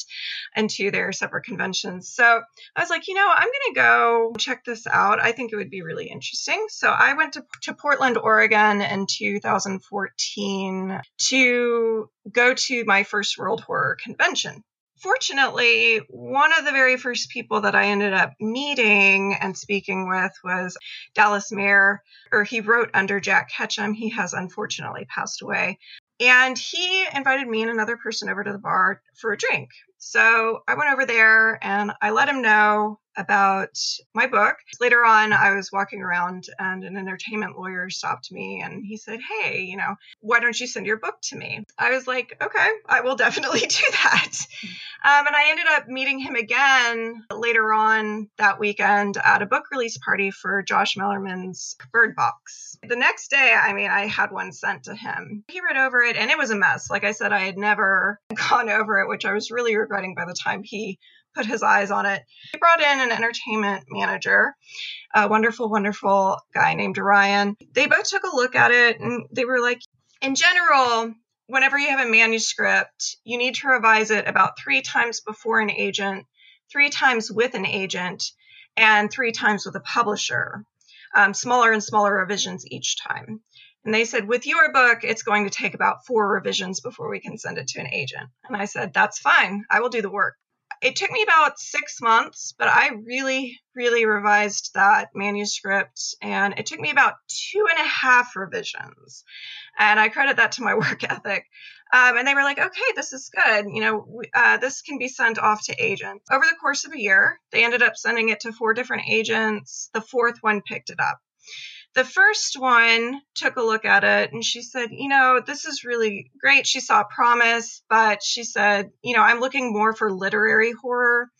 into 0.55 0.91
their 0.91 1.11
separate 1.13 1.45
conventions. 1.45 2.09
So 2.09 2.41
I 2.75 2.81
was 2.81 2.89
like, 2.89 3.07
you 3.07 3.15
know, 3.15 3.27
I'm 3.27 3.47
going 3.47 3.73
to 3.73 3.75
go 3.75 4.33
check 4.37 4.65
this 4.65 4.85
out. 4.87 5.21
I 5.21 5.31
think 5.31 5.53
it 5.53 5.55
would 5.55 5.69
be 5.69 5.83
really 5.83 6.09
interesting. 6.09 6.65
So 6.69 6.89
I 6.89 7.13
went 7.13 7.33
to, 7.33 7.45
to 7.63 7.73
Portland, 7.73 8.17
Oregon 8.17 8.81
in 8.81 9.07
2014 9.09 11.01
to 11.29 12.09
go 12.31 12.53
to 12.53 12.83
my 12.85 13.03
first 13.03 13.37
World 13.37 13.61
Horror 13.61 13.97
Convention 14.01 14.63
fortunately, 14.97 16.01
one 16.09 16.51
of 16.57 16.65
the 16.65 16.71
very 16.71 16.97
first 16.97 17.29
people 17.29 17.61
that 17.61 17.75
I 17.75 17.87
ended 17.87 18.13
up 18.13 18.33
meeting 18.39 19.35
and 19.39 19.57
speaking 19.57 20.07
with 20.07 20.31
was 20.43 20.77
Dallas 21.13 21.51
Mayr, 21.51 22.01
or 22.31 22.43
he 22.43 22.61
wrote 22.61 22.89
under 22.93 23.19
Jack 23.19 23.49
Ketchum. 23.49 23.93
He 23.93 24.09
has 24.09 24.33
unfortunately 24.33 25.05
passed 25.05 25.41
away. 25.41 25.79
And 26.19 26.57
he 26.57 27.05
invited 27.13 27.47
me 27.47 27.61
and 27.61 27.71
another 27.71 27.97
person 27.97 28.29
over 28.29 28.43
to 28.43 28.51
the 28.53 28.57
bar 28.57 29.01
for 29.15 29.33
a 29.33 29.37
drink. 29.37 29.69
So 29.97 30.63
I 30.67 30.75
went 30.75 30.91
over 30.91 31.05
there 31.05 31.59
and 31.61 31.91
I 32.01 32.11
let 32.11 32.29
him 32.29 32.41
know 32.41 32.99
about 33.17 33.77
my 34.13 34.27
book. 34.27 34.57
Later 34.79 35.05
on, 35.05 35.33
I 35.33 35.55
was 35.55 35.71
walking 35.71 36.01
around 36.01 36.45
and 36.59 36.83
an 36.83 36.97
entertainment 36.97 37.57
lawyer 37.57 37.89
stopped 37.89 38.31
me 38.31 38.61
and 38.63 38.83
he 38.85 38.97
said, 38.97 39.19
Hey, 39.21 39.61
you 39.61 39.77
know, 39.77 39.95
why 40.21 40.39
don't 40.39 40.59
you 40.59 40.67
send 40.67 40.85
your 40.85 40.97
book 40.97 41.15
to 41.23 41.37
me? 41.37 41.63
I 41.77 41.91
was 41.91 42.07
like, 42.07 42.37
Okay, 42.41 42.69
I 42.87 43.01
will 43.01 43.15
definitely 43.25 43.61
do 43.61 43.83
that. 44.03 44.37
Um, 45.03 45.27
and 45.27 45.35
I 45.35 45.49
ended 45.49 45.65
up 45.69 45.87
meeting 45.87 46.19
him 46.19 46.35
again 46.35 47.23
later 47.31 47.71
on 47.73 48.29
that 48.37 48.59
weekend 48.59 49.17
at 49.17 49.41
a 49.41 49.45
book 49.45 49.65
release 49.71 49.97
party 49.97 50.31
for 50.31 50.63
Josh 50.63 50.95
Malerman's 50.95 51.75
Bird 51.91 52.15
Box. 52.15 52.77
The 52.87 52.95
next 52.95 53.29
day, 53.29 53.55
I 53.57 53.73
mean, 53.73 53.89
I 53.89 54.07
had 54.07 54.31
one 54.31 54.51
sent 54.51 54.85
to 54.85 54.95
him. 54.95 55.43
He 55.47 55.61
read 55.61 55.77
over 55.77 56.01
it 56.01 56.15
and 56.15 56.31
it 56.31 56.37
was 56.37 56.51
a 56.51 56.55
mess. 56.55 56.89
Like 56.89 57.03
I 57.03 57.11
said, 57.11 57.33
I 57.33 57.39
had 57.39 57.57
never 57.57 58.19
gone 58.49 58.69
over 58.69 58.99
it, 58.99 59.07
which 59.07 59.25
I 59.25 59.33
was 59.33 59.51
really 59.51 59.77
regretting 59.77 60.15
by 60.15 60.25
the 60.25 60.35
time 60.35 60.63
he 60.63 60.99
put 61.35 61.45
his 61.45 61.63
eyes 61.63 61.91
on 61.91 62.05
it. 62.05 62.23
He 62.51 62.57
brought 62.57 62.81
in 62.81 62.99
an 62.99 63.11
entertainment 63.11 63.85
manager, 63.89 64.55
a 65.13 65.27
wonderful, 65.27 65.69
wonderful 65.69 66.39
guy 66.53 66.73
named 66.73 66.97
Ryan. 66.97 67.55
They 67.73 67.87
both 67.87 68.07
took 68.07 68.23
a 68.23 68.35
look 68.35 68.55
at 68.55 68.71
it 68.71 68.99
and 68.99 69.25
they 69.31 69.45
were 69.45 69.59
like, 69.59 69.81
in 70.21 70.35
general, 70.35 71.13
whenever 71.47 71.77
you 71.77 71.89
have 71.89 72.05
a 72.05 72.09
manuscript, 72.09 73.17
you 73.23 73.37
need 73.37 73.55
to 73.55 73.67
revise 73.67 74.11
it 74.11 74.27
about 74.27 74.57
three 74.57 74.81
times 74.81 75.21
before 75.21 75.59
an 75.59 75.69
agent, 75.69 76.25
three 76.71 76.89
times 76.89 77.31
with 77.31 77.53
an 77.53 77.65
agent, 77.65 78.23
and 78.77 79.11
three 79.11 79.31
times 79.31 79.65
with 79.65 79.75
a 79.75 79.81
publisher. 79.81 80.65
Um, 81.13 81.33
smaller 81.33 81.71
and 81.71 81.83
smaller 81.83 82.13
revisions 82.13 82.65
each 82.69 82.97
time. 83.01 83.41
And 83.85 83.93
they 83.93 84.03
said, 84.03 84.27
with 84.27 84.47
your 84.47 84.73
book, 84.73 84.99
it's 85.03 85.23
going 85.23 85.45
to 85.45 85.49
take 85.49 85.75
about 85.75 86.05
four 86.05 86.27
revisions 86.27 86.81
before 86.81 87.09
we 87.09 87.21
can 87.21 87.37
send 87.37 87.57
it 87.57 87.67
to 87.69 87.79
an 87.79 87.87
agent. 87.93 88.29
And 88.47 88.57
I 88.57 88.65
said, 88.65 88.93
that's 88.93 89.19
fine. 89.19 89.63
I 89.69 89.79
will 89.79 89.89
do 89.89 90.01
the 90.01 90.09
work 90.09 90.35
it 90.85 90.95
took 90.95 91.09
me 91.09 91.23
about 91.23 91.59
six 91.59 91.99
months, 91.99 92.53
but 92.59 92.67
I 92.67 92.89
really, 93.03 93.59
really 93.73 94.05
revised 94.05 94.69
that 94.75 95.09
manuscript, 95.15 96.15
and 96.21 96.53
it 96.59 96.67
took 96.67 96.79
me 96.79 96.91
about 96.91 97.15
two 97.27 97.65
and 97.67 97.79
a 97.79 97.89
half 97.89 98.35
revisions. 98.35 99.23
And 99.79 99.99
I 99.99 100.09
credit 100.09 100.37
that 100.37 100.51
to 100.53 100.63
my 100.63 100.75
work 100.75 101.03
ethic. 101.03 101.45
Um, 101.91 102.17
and 102.17 102.27
they 102.27 102.35
were 102.35 102.43
like, 102.43 102.59
okay, 102.59 102.91
this 102.95 103.13
is 103.13 103.31
good. 103.33 103.65
You 103.67 103.81
know, 103.81 104.21
uh, 104.35 104.57
this 104.57 104.83
can 104.83 104.99
be 104.99 105.07
sent 105.07 105.39
off 105.39 105.65
to 105.65 105.83
agents. 105.83 106.25
Over 106.31 106.45
the 106.47 106.57
course 106.61 106.85
of 106.85 106.93
a 106.93 107.01
year, 107.01 107.39
they 107.51 107.65
ended 107.65 107.81
up 107.81 107.95
sending 107.95 108.29
it 108.29 108.41
to 108.41 108.51
four 108.51 108.75
different 108.75 109.09
agents. 109.09 109.89
The 109.93 110.01
fourth 110.01 110.37
one 110.41 110.61
picked 110.61 110.91
it 110.91 110.99
up 110.99 111.19
the 111.95 112.03
first 112.03 112.59
one 112.59 113.21
took 113.35 113.55
a 113.55 113.63
look 113.63 113.85
at 113.85 114.03
it 114.03 114.33
and 114.33 114.43
she 114.43 114.61
said, 114.61 114.89
You 114.91 115.07
know, 115.07 115.41
this 115.45 115.65
is 115.65 115.85
really 115.85 116.29
great. 116.39 116.67
She 116.67 116.81
saw 116.81 117.03
promise, 117.03 117.81
but 117.89 118.21
she 118.21 118.43
said, 118.43 118.91
You 119.01 119.15
know, 119.15 119.23
I'm 119.23 119.39
looking 119.39 119.71
more 119.71 119.93
for 119.93 120.11
literary 120.11 120.73
horror 120.73 121.31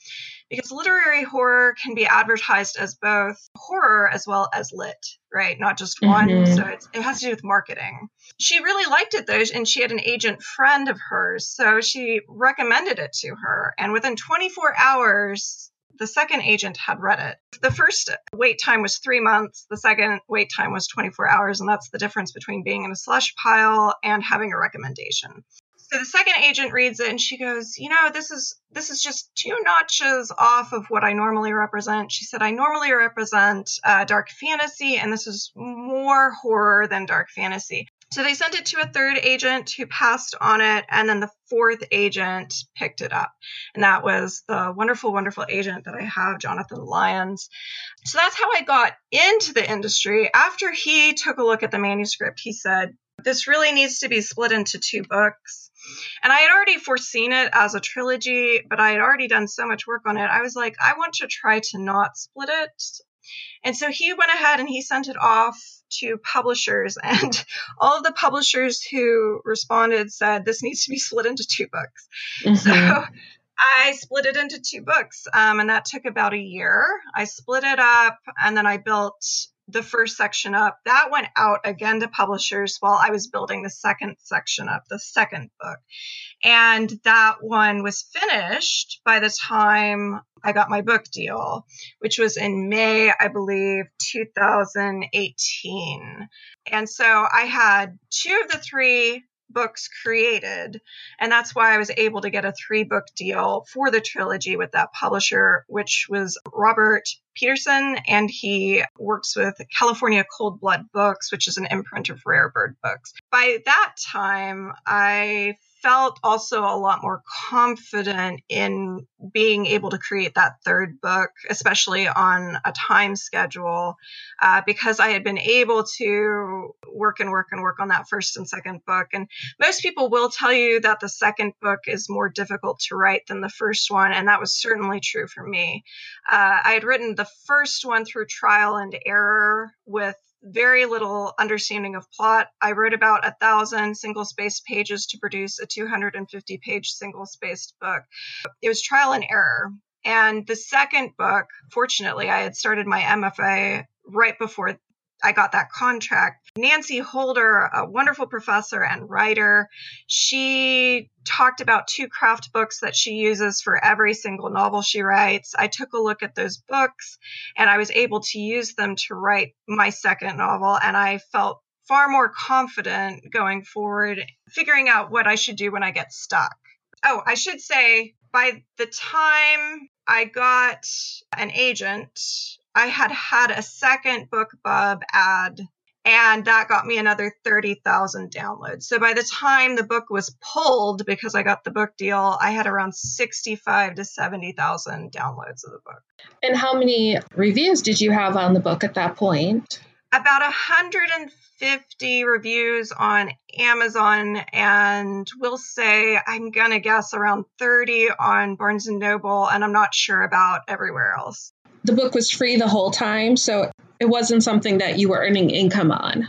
because 0.49 0.71
literary 0.71 1.23
horror 1.23 1.75
can 1.81 1.93
be 1.93 2.05
advertised 2.05 2.77
as 2.77 2.95
both 2.95 3.37
horror 3.55 4.09
as 4.09 4.25
well 4.25 4.47
as 4.53 4.71
lit, 4.71 5.05
right? 5.33 5.59
Not 5.59 5.77
just 5.77 6.01
one. 6.01 6.29
Mm-hmm. 6.29 6.53
So 6.53 6.65
it 6.93 7.01
has 7.01 7.19
to 7.19 7.25
do 7.25 7.31
with 7.31 7.43
marketing. 7.43 8.07
She 8.39 8.63
really 8.63 8.89
liked 8.89 9.13
it 9.13 9.27
though, 9.27 9.43
and 9.53 9.67
she 9.67 9.81
had 9.81 9.91
an 9.91 10.01
agent 10.01 10.41
friend 10.41 10.87
of 10.87 10.99
hers. 11.09 11.49
So 11.49 11.81
she 11.81 12.21
recommended 12.29 12.99
it 12.99 13.13
to 13.21 13.35
her. 13.35 13.73
And 13.77 13.91
within 13.91 14.15
24 14.15 14.73
hours, 14.77 15.71
the 15.97 16.07
second 16.07 16.41
agent 16.41 16.77
had 16.77 16.99
read 16.99 17.19
it. 17.19 17.59
The 17.61 17.71
first 17.71 18.09
wait 18.33 18.59
time 18.63 18.81
was 18.81 18.97
three 18.97 19.19
months. 19.19 19.65
The 19.69 19.77
second 19.77 20.21
wait 20.27 20.51
time 20.55 20.71
was 20.71 20.87
24 20.87 21.29
hours. 21.29 21.59
And 21.59 21.69
that's 21.69 21.89
the 21.89 21.97
difference 21.97 22.31
between 22.31 22.63
being 22.63 22.83
in 22.83 22.91
a 22.91 22.95
slush 22.95 23.33
pile 23.35 23.95
and 24.03 24.23
having 24.23 24.53
a 24.53 24.57
recommendation. 24.57 25.43
So 25.91 25.99
the 25.99 26.05
second 26.05 26.43
agent 26.43 26.73
reads 26.73 26.99
it 26.99 27.09
and 27.09 27.21
she 27.21 27.37
goes, 27.37 27.77
"You 27.77 27.89
know, 27.89 28.09
this 28.11 28.31
is 28.31 28.55
this 28.71 28.89
is 28.89 29.01
just 29.01 29.29
two 29.35 29.55
notches 29.63 30.31
off 30.35 30.73
of 30.73 30.87
what 30.89 31.03
I 31.03 31.13
normally 31.13 31.53
represent." 31.53 32.11
She 32.11 32.25
said, 32.25 32.41
"I 32.41 32.51
normally 32.51 32.91
represent 32.91 33.69
uh, 33.83 34.03
dark 34.05 34.29
fantasy, 34.29 34.97
and 34.97 35.13
this 35.13 35.27
is 35.27 35.51
more 35.55 36.31
horror 36.31 36.87
than 36.87 37.05
dark 37.05 37.29
fantasy." 37.29 37.87
So 38.15 38.23
they 38.23 38.33
sent 38.33 38.55
it 38.55 38.67
to 38.67 38.79
a 38.79 38.87
third 38.87 39.17
agent 39.21 39.71
who 39.71 39.87
passed 39.87 40.35
on 40.39 40.61
it, 40.61 40.85
and 40.87 41.09
then 41.09 41.19
the 41.19 41.29
fourth 41.49 41.83
agent 41.91 42.53
picked 42.77 43.01
it 43.01 43.11
up. 43.11 43.33
And 43.73 43.83
that 43.83 44.05
was 44.05 44.41
the 44.47 44.73
wonderful, 44.73 45.11
wonderful 45.11 45.45
agent 45.49 45.83
that 45.83 45.95
I 45.95 46.03
have, 46.03 46.39
Jonathan 46.39 46.79
Lyons. 46.79 47.49
So 48.05 48.17
that's 48.17 48.39
how 48.39 48.49
I 48.53 48.61
got 48.61 48.93
into 49.11 49.51
the 49.51 49.69
industry. 49.69 50.29
After 50.33 50.71
he 50.71 51.13
took 51.15 51.39
a 51.39 51.43
look 51.43 51.61
at 51.61 51.71
the 51.71 51.77
manuscript, 51.77 52.39
he 52.41 52.53
said, 52.53 52.93
This 53.21 53.49
really 53.49 53.73
needs 53.73 53.99
to 53.99 54.07
be 54.07 54.21
split 54.21 54.53
into 54.53 54.79
two 54.79 55.03
books. 55.03 55.69
And 56.23 56.31
I 56.31 56.37
had 56.37 56.51
already 56.55 56.77
foreseen 56.77 57.33
it 57.33 57.49
as 57.51 57.75
a 57.75 57.81
trilogy, 57.81 58.61
but 58.69 58.79
I 58.79 58.91
had 58.91 59.01
already 59.01 59.27
done 59.27 59.49
so 59.49 59.67
much 59.67 59.85
work 59.87 60.03
on 60.05 60.15
it. 60.15 60.21
I 60.21 60.41
was 60.41 60.55
like, 60.55 60.77
I 60.81 60.93
want 60.97 61.15
to 61.15 61.27
try 61.27 61.59
to 61.59 61.79
not 61.79 62.15
split 62.15 62.47
it. 62.49 62.81
And 63.63 63.75
so 63.75 63.89
he 63.89 64.13
went 64.13 64.31
ahead 64.31 64.59
and 64.59 64.69
he 64.69 64.81
sent 64.81 65.07
it 65.07 65.17
off 65.17 65.61
to 65.99 66.17
publishers, 66.17 66.97
and 67.03 67.45
all 67.79 67.97
of 67.97 68.03
the 68.03 68.13
publishers 68.13 68.83
who 68.83 69.41
responded 69.43 70.11
said 70.11 70.45
this 70.45 70.63
needs 70.63 70.85
to 70.85 70.91
be 70.91 70.99
split 70.99 71.25
into 71.25 71.45
two 71.49 71.67
books. 71.71 72.07
Mm-hmm. 72.43 72.55
So 72.55 73.05
I 73.57 73.93
split 73.93 74.25
it 74.25 74.35
into 74.35 74.59
two 74.59 74.81
books, 74.81 75.27
um, 75.33 75.59
and 75.59 75.69
that 75.69 75.85
took 75.85 76.05
about 76.05 76.33
a 76.33 76.39
year. 76.39 76.85
I 77.13 77.25
split 77.25 77.63
it 77.63 77.79
up, 77.79 78.19
and 78.43 78.55
then 78.55 78.65
I 78.65 78.77
built 78.77 79.47
the 79.67 79.83
first 79.83 80.17
section 80.17 80.53
up. 80.53 80.79
That 80.85 81.09
went 81.11 81.27
out 81.35 81.61
again 81.65 81.99
to 82.01 82.07
publishers 82.07 82.77
while 82.79 82.99
I 83.01 83.09
was 83.11 83.27
building 83.27 83.63
the 83.63 83.69
second 83.69 84.17
section 84.19 84.69
up, 84.69 84.83
the 84.89 84.99
second 84.99 85.49
book. 85.59 85.79
And 86.43 86.91
that 87.03 87.37
one 87.41 87.83
was 87.83 88.05
finished 88.13 89.01
by 89.03 89.19
the 89.19 89.35
time 89.47 90.21
I 90.43 90.51
got 90.51 90.69
my 90.69 90.81
book 90.81 91.05
deal, 91.05 91.65
which 91.99 92.19
was 92.19 92.37
in 92.37 92.69
May, 92.69 93.11
I 93.11 93.29
believe, 93.29 93.85
2018. 94.11 96.29
And 96.71 96.87
so 96.87 97.05
I 97.05 97.45
had 97.45 97.97
two 98.11 98.39
of 98.43 98.51
the 98.51 98.59
three 98.59 99.23
books 99.49 99.89
created. 100.03 100.81
And 101.19 101.31
that's 101.31 101.55
why 101.55 101.73
I 101.73 101.77
was 101.77 101.91
able 101.95 102.21
to 102.21 102.29
get 102.29 102.45
a 102.45 102.53
three 102.53 102.83
book 102.83 103.05
deal 103.15 103.65
for 103.71 103.91
the 103.91 104.01
trilogy 104.01 104.57
with 104.57 104.71
that 104.73 104.93
publisher, 104.93 105.65
which 105.67 106.07
was 106.09 106.39
Robert 106.53 107.03
Peterson. 107.35 107.97
And 108.07 108.29
he 108.29 108.83
works 108.97 109.35
with 109.35 109.55
California 109.77 110.25
Cold 110.37 110.59
Blood 110.59 110.85
Books, 110.93 111.31
which 111.31 111.47
is 111.47 111.57
an 111.57 111.67
imprint 111.69 112.09
of 112.09 112.21
Rare 112.25 112.49
Bird 112.49 112.75
Books. 112.83 113.13
By 113.31 113.59
that 113.65 113.93
time, 114.03 114.73
I 114.85 115.57
felt 115.85 116.19
also 116.23 116.61
a 116.63 116.75
lot 116.75 117.03
more 117.03 117.21
confident 117.47 118.41
in 118.49 119.05
being 119.31 119.67
able 119.67 119.91
to 119.91 119.99
create 119.99 120.33
that 120.33 120.55
third 120.65 120.99
book, 120.99 121.29
especially 121.47 122.07
on 122.07 122.57
a 122.65 122.71
time 122.71 123.15
schedule, 123.15 123.95
uh, 124.41 124.63
because 124.65 124.99
I 124.99 125.09
had 125.09 125.23
been 125.23 125.37
able 125.37 125.83
to 125.97 126.73
work 126.91 127.19
and 127.19 127.29
work 127.29 127.49
and 127.51 127.61
work 127.61 127.79
on 127.79 127.89
that 127.89 128.09
first 128.09 128.35
and 128.35 128.49
second 128.49 128.81
book. 128.87 129.09
And 129.13 129.27
most 129.59 129.83
people 129.83 130.09
will 130.09 130.29
tell 130.29 130.51
you 130.51 130.79
that 130.79 131.01
the 131.01 131.09
second 131.09 131.53
book 131.61 131.81
is 131.85 132.09
more 132.09 132.29
difficult 132.29 132.79
to 132.87 132.95
write 132.95 133.27
than 133.27 133.41
the 133.41 133.49
first 133.49 133.91
one, 133.91 134.11
and 134.11 134.27
that 134.27 134.39
was 134.39 134.59
certainly 134.59 134.99
true 135.01 135.27
for 135.27 135.45
me. 135.45 135.83
Uh, 136.31 136.61
I 136.65 136.71
had 136.71 136.83
written 136.83 137.13
the 137.13 137.29
first 137.45 137.85
one 137.85 138.05
through 138.05 138.25
trial 138.25 138.77
and 138.77 138.97
error 139.05 139.71
with 139.85 140.17
very 140.45 140.85
little 140.85 141.33
understanding 141.39 141.95
of 141.95 142.09
plot. 142.11 142.47
I 142.61 142.73
wrote 142.73 142.93
about 142.93 143.27
a 143.27 143.35
thousand 143.39 143.95
single 143.97 144.25
spaced 144.25 144.65
pages 144.65 145.07
to 145.07 145.17
produce 145.17 145.59
a 145.59 145.65
250 145.65 146.59
page 146.63 146.89
single 146.91 147.25
spaced 147.25 147.75
book. 147.81 148.03
It 148.61 148.69
was 148.69 148.81
trial 148.81 149.13
and 149.13 149.25
error. 149.29 149.71
And 150.05 150.45
the 150.45 150.55
second 150.55 151.17
book, 151.17 151.47
fortunately, 151.71 152.29
I 152.29 152.41
had 152.41 152.55
started 152.55 152.85
my 152.85 153.01
MFA 153.01 153.85
right 154.07 154.37
before 154.37 154.77
I 155.23 155.31
got 155.31 155.53
that 155.53 155.71
contract. 155.71 156.51
Nancy 156.57 156.99
Holder, 156.99 157.69
a 157.73 157.89
wonderful 157.89 158.27
professor 158.27 158.83
and 158.83 159.09
writer, 159.09 159.69
she 160.07 161.09
talked 161.25 161.61
about 161.61 161.87
two 161.87 162.07
craft 162.07 162.53
books 162.53 162.81
that 162.81 162.95
she 162.95 163.13
uses 163.13 163.61
for 163.61 163.83
every 163.83 164.13
single 164.13 164.49
novel 164.49 164.81
she 164.81 165.01
writes. 165.01 165.55
I 165.57 165.67
took 165.67 165.93
a 165.93 166.01
look 166.01 166.21
at 166.21 166.35
those 166.35 166.57
books 166.57 167.17
and 167.57 167.69
I 167.69 167.77
was 167.77 167.91
able 167.91 168.21
to 168.21 168.39
use 168.39 168.75
them 168.75 168.95
to 169.07 169.15
write 169.15 169.55
my 169.67 169.89
second 169.89 170.37
novel, 170.37 170.77
and 170.81 170.95
I 170.95 171.19
felt 171.31 171.61
far 171.87 172.07
more 172.07 172.29
confident 172.29 173.31
going 173.31 173.63
forward, 173.63 174.19
figuring 174.49 174.89
out 174.89 175.11
what 175.11 175.27
I 175.27 175.35
should 175.35 175.55
do 175.55 175.71
when 175.71 175.83
I 175.83 175.91
get 175.91 176.13
stuck. 176.13 176.55
Oh, 177.03 177.21
I 177.25 177.35
should 177.35 177.61
say, 177.61 178.15
by 178.31 178.63
the 178.77 178.87
time 178.87 179.89
I 180.07 180.25
got 180.25 180.85
an 181.37 181.51
agent, 181.51 182.19
I 182.75 182.87
had 182.87 183.11
had 183.11 183.51
a 183.51 183.61
second 183.61 184.29
BookBub 184.29 185.01
ad 185.11 185.61
and 186.05 186.45
that 186.45 186.67
got 186.67 186.85
me 186.85 186.99
another 186.99 187.33
30,000 187.43 188.29
downloads. 188.29 188.83
So 188.83 188.99
by 188.99 189.13
the 189.13 189.23
time 189.23 189.75
the 189.75 189.83
book 189.83 190.11
was 190.11 190.35
pulled 190.53 191.03
because 191.05 191.33
I 191.33 191.41
got 191.41 191.63
the 191.63 191.71
book 191.71 191.97
deal, 191.97 192.37
I 192.39 192.51
had 192.51 192.67
around 192.67 192.93
65 192.93 193.95
to 193.95 194.05
70,000 194.05 195.11
downloads 195.11 195.65
of 195.65 195.71
the 195.71 195.79
book. 195.83 196.03
And 196.43 196.55
how 196.55 196.77
many 196.77 197.17
reviews 197.35 197.81
did 197.81 197.99
you 197.99 198.11
have 198.11 198.37
on 198.37 198.53
the 198.53 198.59
book 198.59 198.83
at 198.83 198.93
that 198.93 199.15
point? 199.15 199.79
About 200.13 200.41
150 200.41 202.23
reviews 202.23 202.91
on 202.91 203.31
Amazon 203.57 204.37
and 204.53 205.27
we'll 205.39 205.57
say 205.57 206.19
I'm 206.27 206.51
to 206.51 206.79
guess 206.79 207.15
around 207.15 207.45
30 207.57 208.09
on 208.19 208.55
Barnes 208.57 208.87
and 208.87 208.99
Noble 208.99 209.49
and 209.49 209.63
I'm 209.63 209.73
not 209.73 209.95
sure 209.95 210.21
about 210.21 210.61
everywhere 210.67 211.15
else 211.17 211.51
the 211.85 211.93
book 211.93 212.13
was 212.13 212.29
free 212.31 212.57
the 212.57 212.67
whole 212.67 212.91
time, 212.91 213.37
so 213.37 213.71
it 213.99 214.05
wasn't 214.05 214.43
something 214.43 214.79
that 214.79 214.97
you 214.97 215.09
were 215.09 215.19
earning 215.19 215.49
income 215.49 215.91
on. 215.91 216.27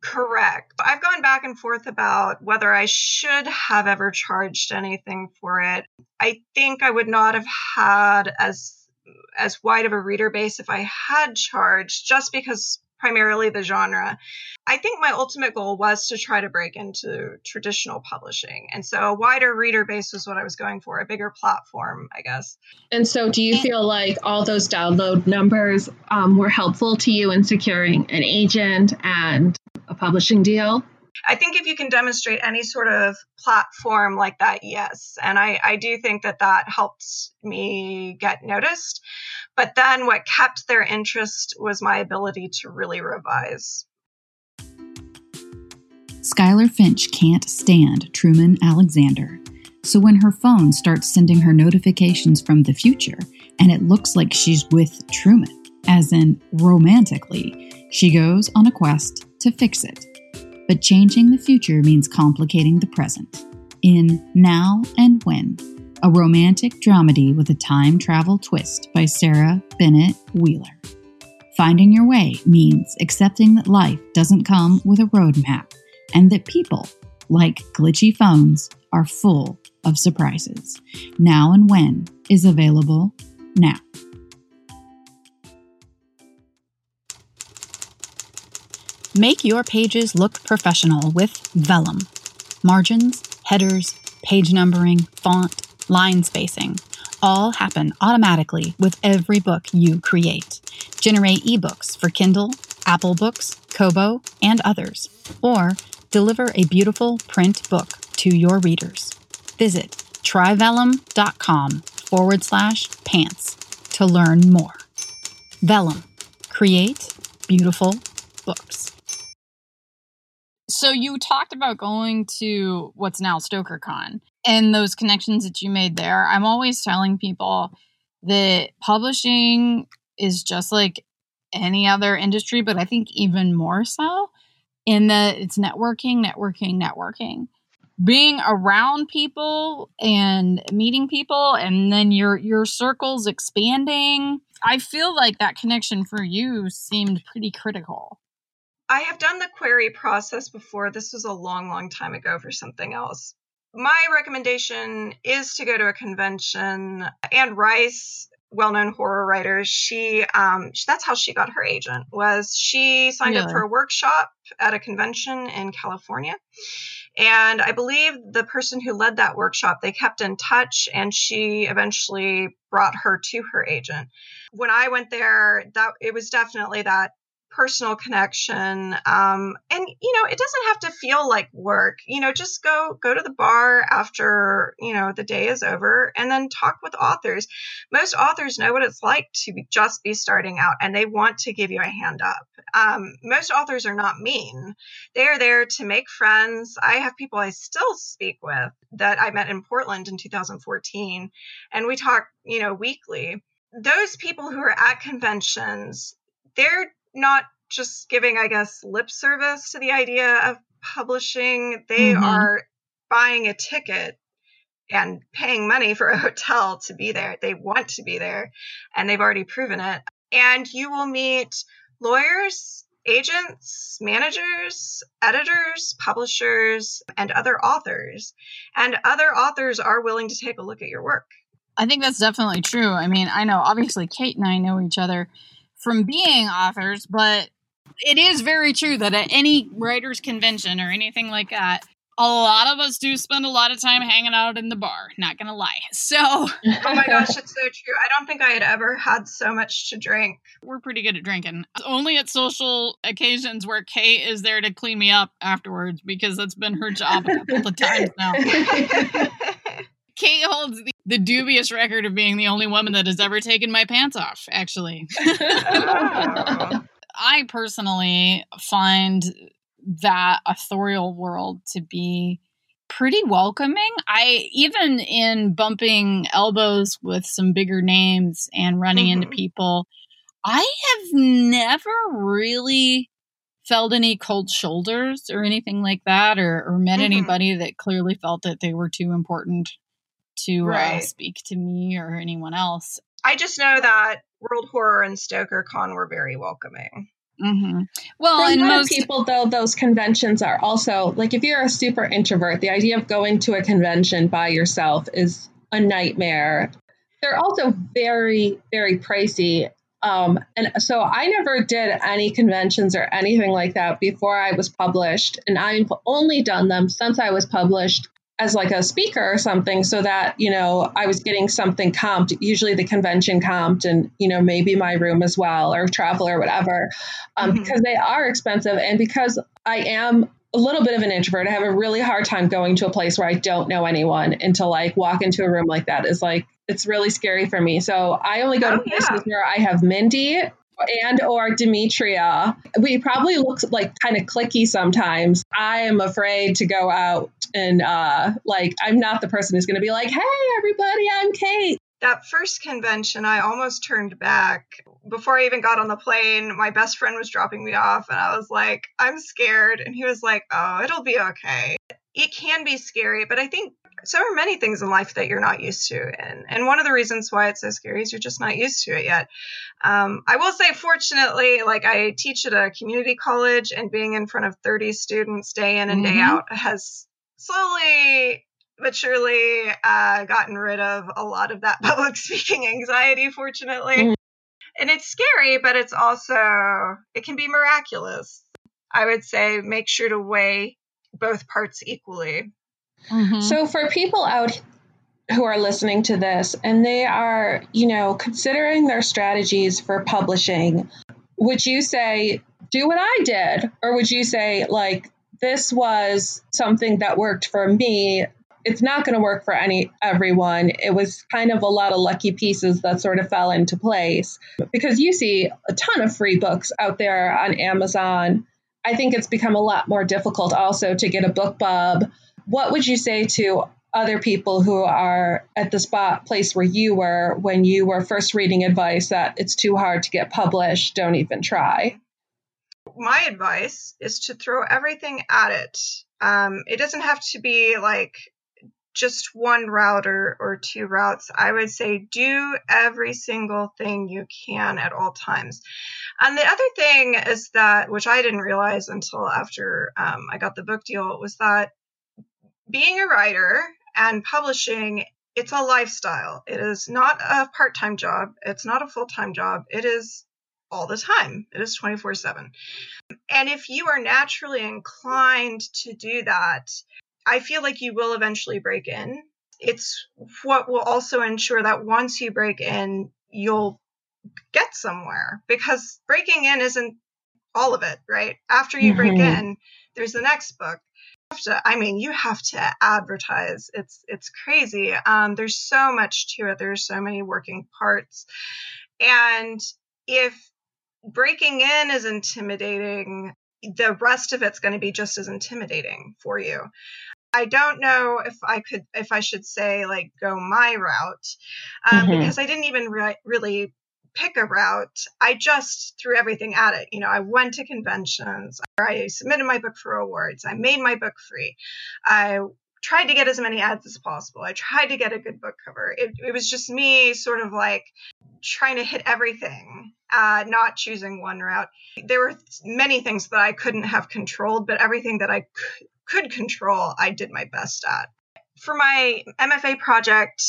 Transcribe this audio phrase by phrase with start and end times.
[0.00, 0.72] Correct.
[0.78, 5.86] I've gone back and forth about whether I should have ever charged anything for it.
[6.20, 8.74] I think I would not have had as
[9.36, 14.18] as wide of a reader base if I had charged just because primarily the genre.
[14.66, 18.68] I think my ultimate goal was to try to break into traditional publishing.
[18.72, 22.08] And so a wider reader base was what I was going for, a bigger platform,
[22.16, 22.58] I guess.
[22.92, 27.30] And so do you feel like all those download numbers um, were helpful to you
[27.30, 29.56] in securing an agent and
[29.88, 30.82] a publishing deal?
[31.26, 35.16] I think if you can demonstrate any sort of platform like that, yes.
[35.22, 37.04] And I, I do think that that helped
[37.42, 39.00] me get noticed.
[39.56, 43.86] But then what kept their interest was my ability to really revise.
[46.20, 49.38] Skylar Finch can't stand Truman Alexander.
[49.82, 53.18] So when her phone starts sending her notifications from the future
[53.58, 59.24] and it looks like she's with Truman, as in romantically, she goes on a quest
[59.40, 60.07] to fix it.
[60.68, 63.46] But changing the future means complicating the present.
[63.82, 65.56] In Now and When,
[66.02, 70.78] a romantic dramedy with a time travel twist by Sarah Bennett Wheeler.
[71.56, 75.72] Finding your way means accepting that life doesn't come with a roadmap
[76.14, 76.86] and that people,
[77.28, 80.80] like glitchy phones, are full of surprises.
[81.18, 83.12] Now and When is available
[83.56, 83.76] now.
[89.18, 92.06] Make your pages look professional with Vellum.
[92.62, 96.76] Margins, headers, page numbering, font, line spacing
[97.22, 100.60] all happen automatically with every book you create.
[101.00, 102.52] Generate ebooks for Kindle,
[102.86, 105.08] Apple Books, Kobo, and others,
[105.42, 105.72] or
[106.10, 109.12] deliver a beautiful print book to your readers.
[109.58, 109.90] Visit
[110.22, 113.56] tryvellum.com forward slash pants
[113.96, 114.74] to learn more.
[115.62, 116.04] Vellum.
[116.48, 117.12] Create
[117.46, 117.94] beautiful
[118.44, 118.97] books.
[120.70, 125.96] So you talked about going to what's now StokerCon and those connections that you made
[125.96, 126.26] there.
[126.26, 127.72] I'm always telling people
[128.24, 129.86] that publishing
[130.18, 131.04] is just like
[131.54, 134.30] any other industry, but I think even more so
[134.84, 137.48] in that it's networking, networking, networking.
[138.02, 145.38] being around people and meeting people and then your your circles expanding i feel like
[145.38, 148.20] that connection for you seemed pretty critical
[148.88, 150.90] i have done the query process before.
[150.90, 153.34] This was a long long time ago for something else.
[153.74, 157.04] My recommendation is to go to a convention.
[157.30, 163.12] Anne Rice well-known horror writer she um that's how she got her agent was she
[163.12, 166.34] signed up for a workshop at a convention in california.
[167.18, 171.66] And i believe the person who led that workshop they kept in touch and she
[171.66, 174.08] eventually brought her to her agent.
[174.52, 177.12] When i went there that it was definitely that
[177.58, 182.32] personal connection um, and you know it doesn't have to feel like work you know
[182.32, 186.48] just go go to the bar after you know the day is over and then
[186.48, 187.46] talk with authors.
[187.92, 191.38] Most authors know what it's like to be, just be starting out and they want
[191.38, 192.46] to give you a hand up.
[192.74, 194.74] Um, most authors are not mean.
[195.14, 196.76] They are there to make friends.
[196.80, 201.30] I have people i still speak with that i met in portland in 2014
[201.72, 203.42] and we talk you know weekly.
[203.72, 206.14] Those people who are at conventions
[206.56, 210.56] they're not just giving, I guess, lip service to the idea of
[210.94, 211.84] publishing.
[211.88, 212.24] They mm-hmm.
[212.24, 212.62] are
[213.10, 214.18] buying a ticket
[214.90, 217.36] and paying money for a hotel to be there.
[217.40, 218.52] They want to be there
[218.96, 220.02] and they've already proven it.
[220.32, 221.64] And you will meet
[222.00, 228.34] lawyers, agents, managers, editors, publishers, and other authors.
[228.76, 231.26] And other authors are willing to take a look at your work.
[231.76, 232.90] I think that's definitely true.
[232.90, 235.28] I mean, I know obviously Kate and I know each other
[235.78, 237.50] from being authors, but
[238.00, 241.84] it is very true that at any writers' convention or anything like that,
[242.20, 245.08] a lot of us do spend a lot of time hanging out in the bar,
[245.18, 245.68] not gonna lie.
[245.92, 247.94] So Oh my gosh, it's so true.
[247.94, 250.40] I don't think I had ever had so much to drink.
[250.62, 251.64] We're pretty good at drinking.
[251.84, 256.54] Only at social occasions where Kate is there to clean me up afterwards because that's
[256.54, 258.32] been her job a couple of times now.
[260.16, 263.70] Kate holds the, the, dubious record of being the only woman that has ever taken
[263.70, 265.06] my pants off, actually.
[267.18, 269.22] I personally find
[270.02, 272.40] that authorial world to be
[272.88, 273.90] pretty welcoming.
[274.06, 279.22] I even in bumping elbows with some bigger names and running mm-hmm.
[279.22, 279.86] into people,
[280.44, 283.10] I have never really
[283.66, 287.04] felt any cold shoulders or anything like that or, or met mm-hmm.
[287.04, 289.68] anybody that clearly felt that they were too important
[290.44, 290.98] to uh, right.
[290.98, 293.00] uh, speak to me or anyone else.
[293.24, 297.08] I just know that World Horror and Stoker Con were very welcoming.
[297.42, 297.82] Mm-hmm.
[298.18, 301.62] Well, for a lot most- of people, though, those conventions are also like if you're
[301.62, 306.72] a super introvert, the idea of going to a convention by yourself is a nightmare.
[307.22, 309.70] They're also very, very pricey.
[310.02, 314.68] Um, and so I never did any conventions or anything like that before I was
[314.68, 315.40] published.
[315.46, 319.82] And I've only done them since I was published as like a speaker or something
[319.82, 324.28] so that you know i was getting something comped usually the convention comped and you
[324.28, 326.90] know maybe my room as well or travel or whatever
[327.36, 327.62] um, mm-hmm.
[327.62, 331.50] because they are expensive and because i am a little bit of an introvert i
[331.50, 334.54] have a really hard time going to a place where i don't know anyone and
[334.56, 337.80] to like walk into a room like that is like it's really scary for me
[337.80, 339.20] so i only go oh, to places yeah.
[339.26, 340.42] where i have mindy
[341.04, 342.56] and or Demetria.
[342.80, 345.44] We probably look like kind of clicky sometimes.
[345.56, 349.76] I am afraid to go out and uh like I'm not the person who's going
[349.76, 350.20] to be like, "Hey
[350.58, 354.66] everybody, I'm Kate." That first convention, I almost turned back.
[355.08, 358.18] Before I even got on the plane, my best friend was dropping me off and
[358.18, 361.76] I was like, "I'm scared." And he was like, "Oh, it'll be okay."
[362.14, 365.40] It can be scary, but I think so are many things in life that you're
[365.40, 368.18] not used to and and one of the reasons why it's so scary is you're
[368.18, 369.28] just not used to it yet
[369.82, 374.26] um, i will say fortunately like i teach at a community college and being in
[374.26, 376.14] front of 30 students day in and mm-hmm.
[376.14, 377.06] day out has
[377.36, 378.44] slowly
[378.80, 384.14] but surely uh, gotten rid of a lot of that public speaking anxiety fortunately mm-hmm.
[384.78, 388.42] and it's scary but it's also it can be miraculous
[388.92, 390.76] i would say make sure to weigh
[391.14, 392.52] both parts equally
[393.10, 393.40] Mm-hmm.
[393.40, 394.60] So for people out
[395.34, 400.90] who are listening to this and they are, you know, considering their strategies for publishing,
[401.36, 406.98] would you say do what I did or would you say like this was something
[406.98, 408.26] that worked for me
[408.64, 410.70] it's not going to work for any everyone.
[410.82, 414.38] It was kind of a lot of lucky pieces that sort of fell into place
[414.72, 418.46] because you see a ton of free books out there on Amazon.
[418.84, 422.10] I think it's become a lot more difficult also to get a book BookBub
[422.48, 426.94] what would you say to other people who are at the spot place where you
[426.94, 431.14] were when you were first reading advice that it's too hard to get published, don't
[431.14, 431.98] even try?
[432.96, 435.78] My advice is to throw everything at it
[436.20, 438.16] Um, it doesn't have to be like
[438.94, 441.30] just one route or, or two routes.
[441.34, 445.62] I would say do every single thing you can at all times.
[446.20, 450.56] And the other thing is that, which I didn't realize until after um, I got
[450.56, 451.72] the book deal, was that
[452.70, 453.62] being a writer
[453.96, 455.04] and publishing
[455.38, 456.42] it's a lifestyle.
[456.48, 458.34] It is not a part time job.
[458.42, 459.66] It's not a full time job.
[459.70, 460.24] It is
[460.70, 461.46] all the time.
[461.52, 462.50] It is 24 7.
[463.30, 466.70] And if you are naturally inclined to do that,
[467.24, 469.22] I feel like you will eventually break in.
[469.60, 470.08] It's
[470.42, 473.80] what will also ensure that once you break in, you'll
[474.52, 476.96] get somewhere because breaking in isn't
[477.54, 478.36] all of it, right?
[478.48, 478.96] After you mm-hmm.
[478.96, 479.56] break in,
[479.94, 480.80] there's the next book.
[481.44, 483.70] To, I mean, you have to advertise.
[483.74, 484.92] It's it's crazy.
[484.94, 486.58] Um, there's so much to it.
[486.58, 488.26] There's so many working parts,
[489.00, 489.60] and
[490.06, 490.34] if
[491.04, 496.38] breaking in is intimidating, the rest of it's going to be just as intimidating for
[496.38, 496.62] you.
[497.32, 501.36] I don't know if I could, if I should say like go my route,
[501.90, 502.18] um, mm-hmm.
[502.18, 503.74] because I didn't even re- really
[504.14, 504.98] pick a route.
[505.20, 506.88] I just threw everything at it.
[506.92, 510.94] You know, I went to conventions, I submitted my book for awards, I made my
[510.94, 511.56] book free,
[512.04, 512.40] I
[512.82, 514.42] tried to get as many ads as possible.
[514.42, 515.94] I tried to get a good book cover.
[515.96, 517.84] It, it was just me sort of like
[518.42, 521.68] trying to hit everything, uh, not choosing one route.
[522.04, 526.30] There were many things that I couldn't have controlled, but everything that I c- could
[526.30, 528.08] control, I did my best at.
[528.60, 530.42] For my MFA project,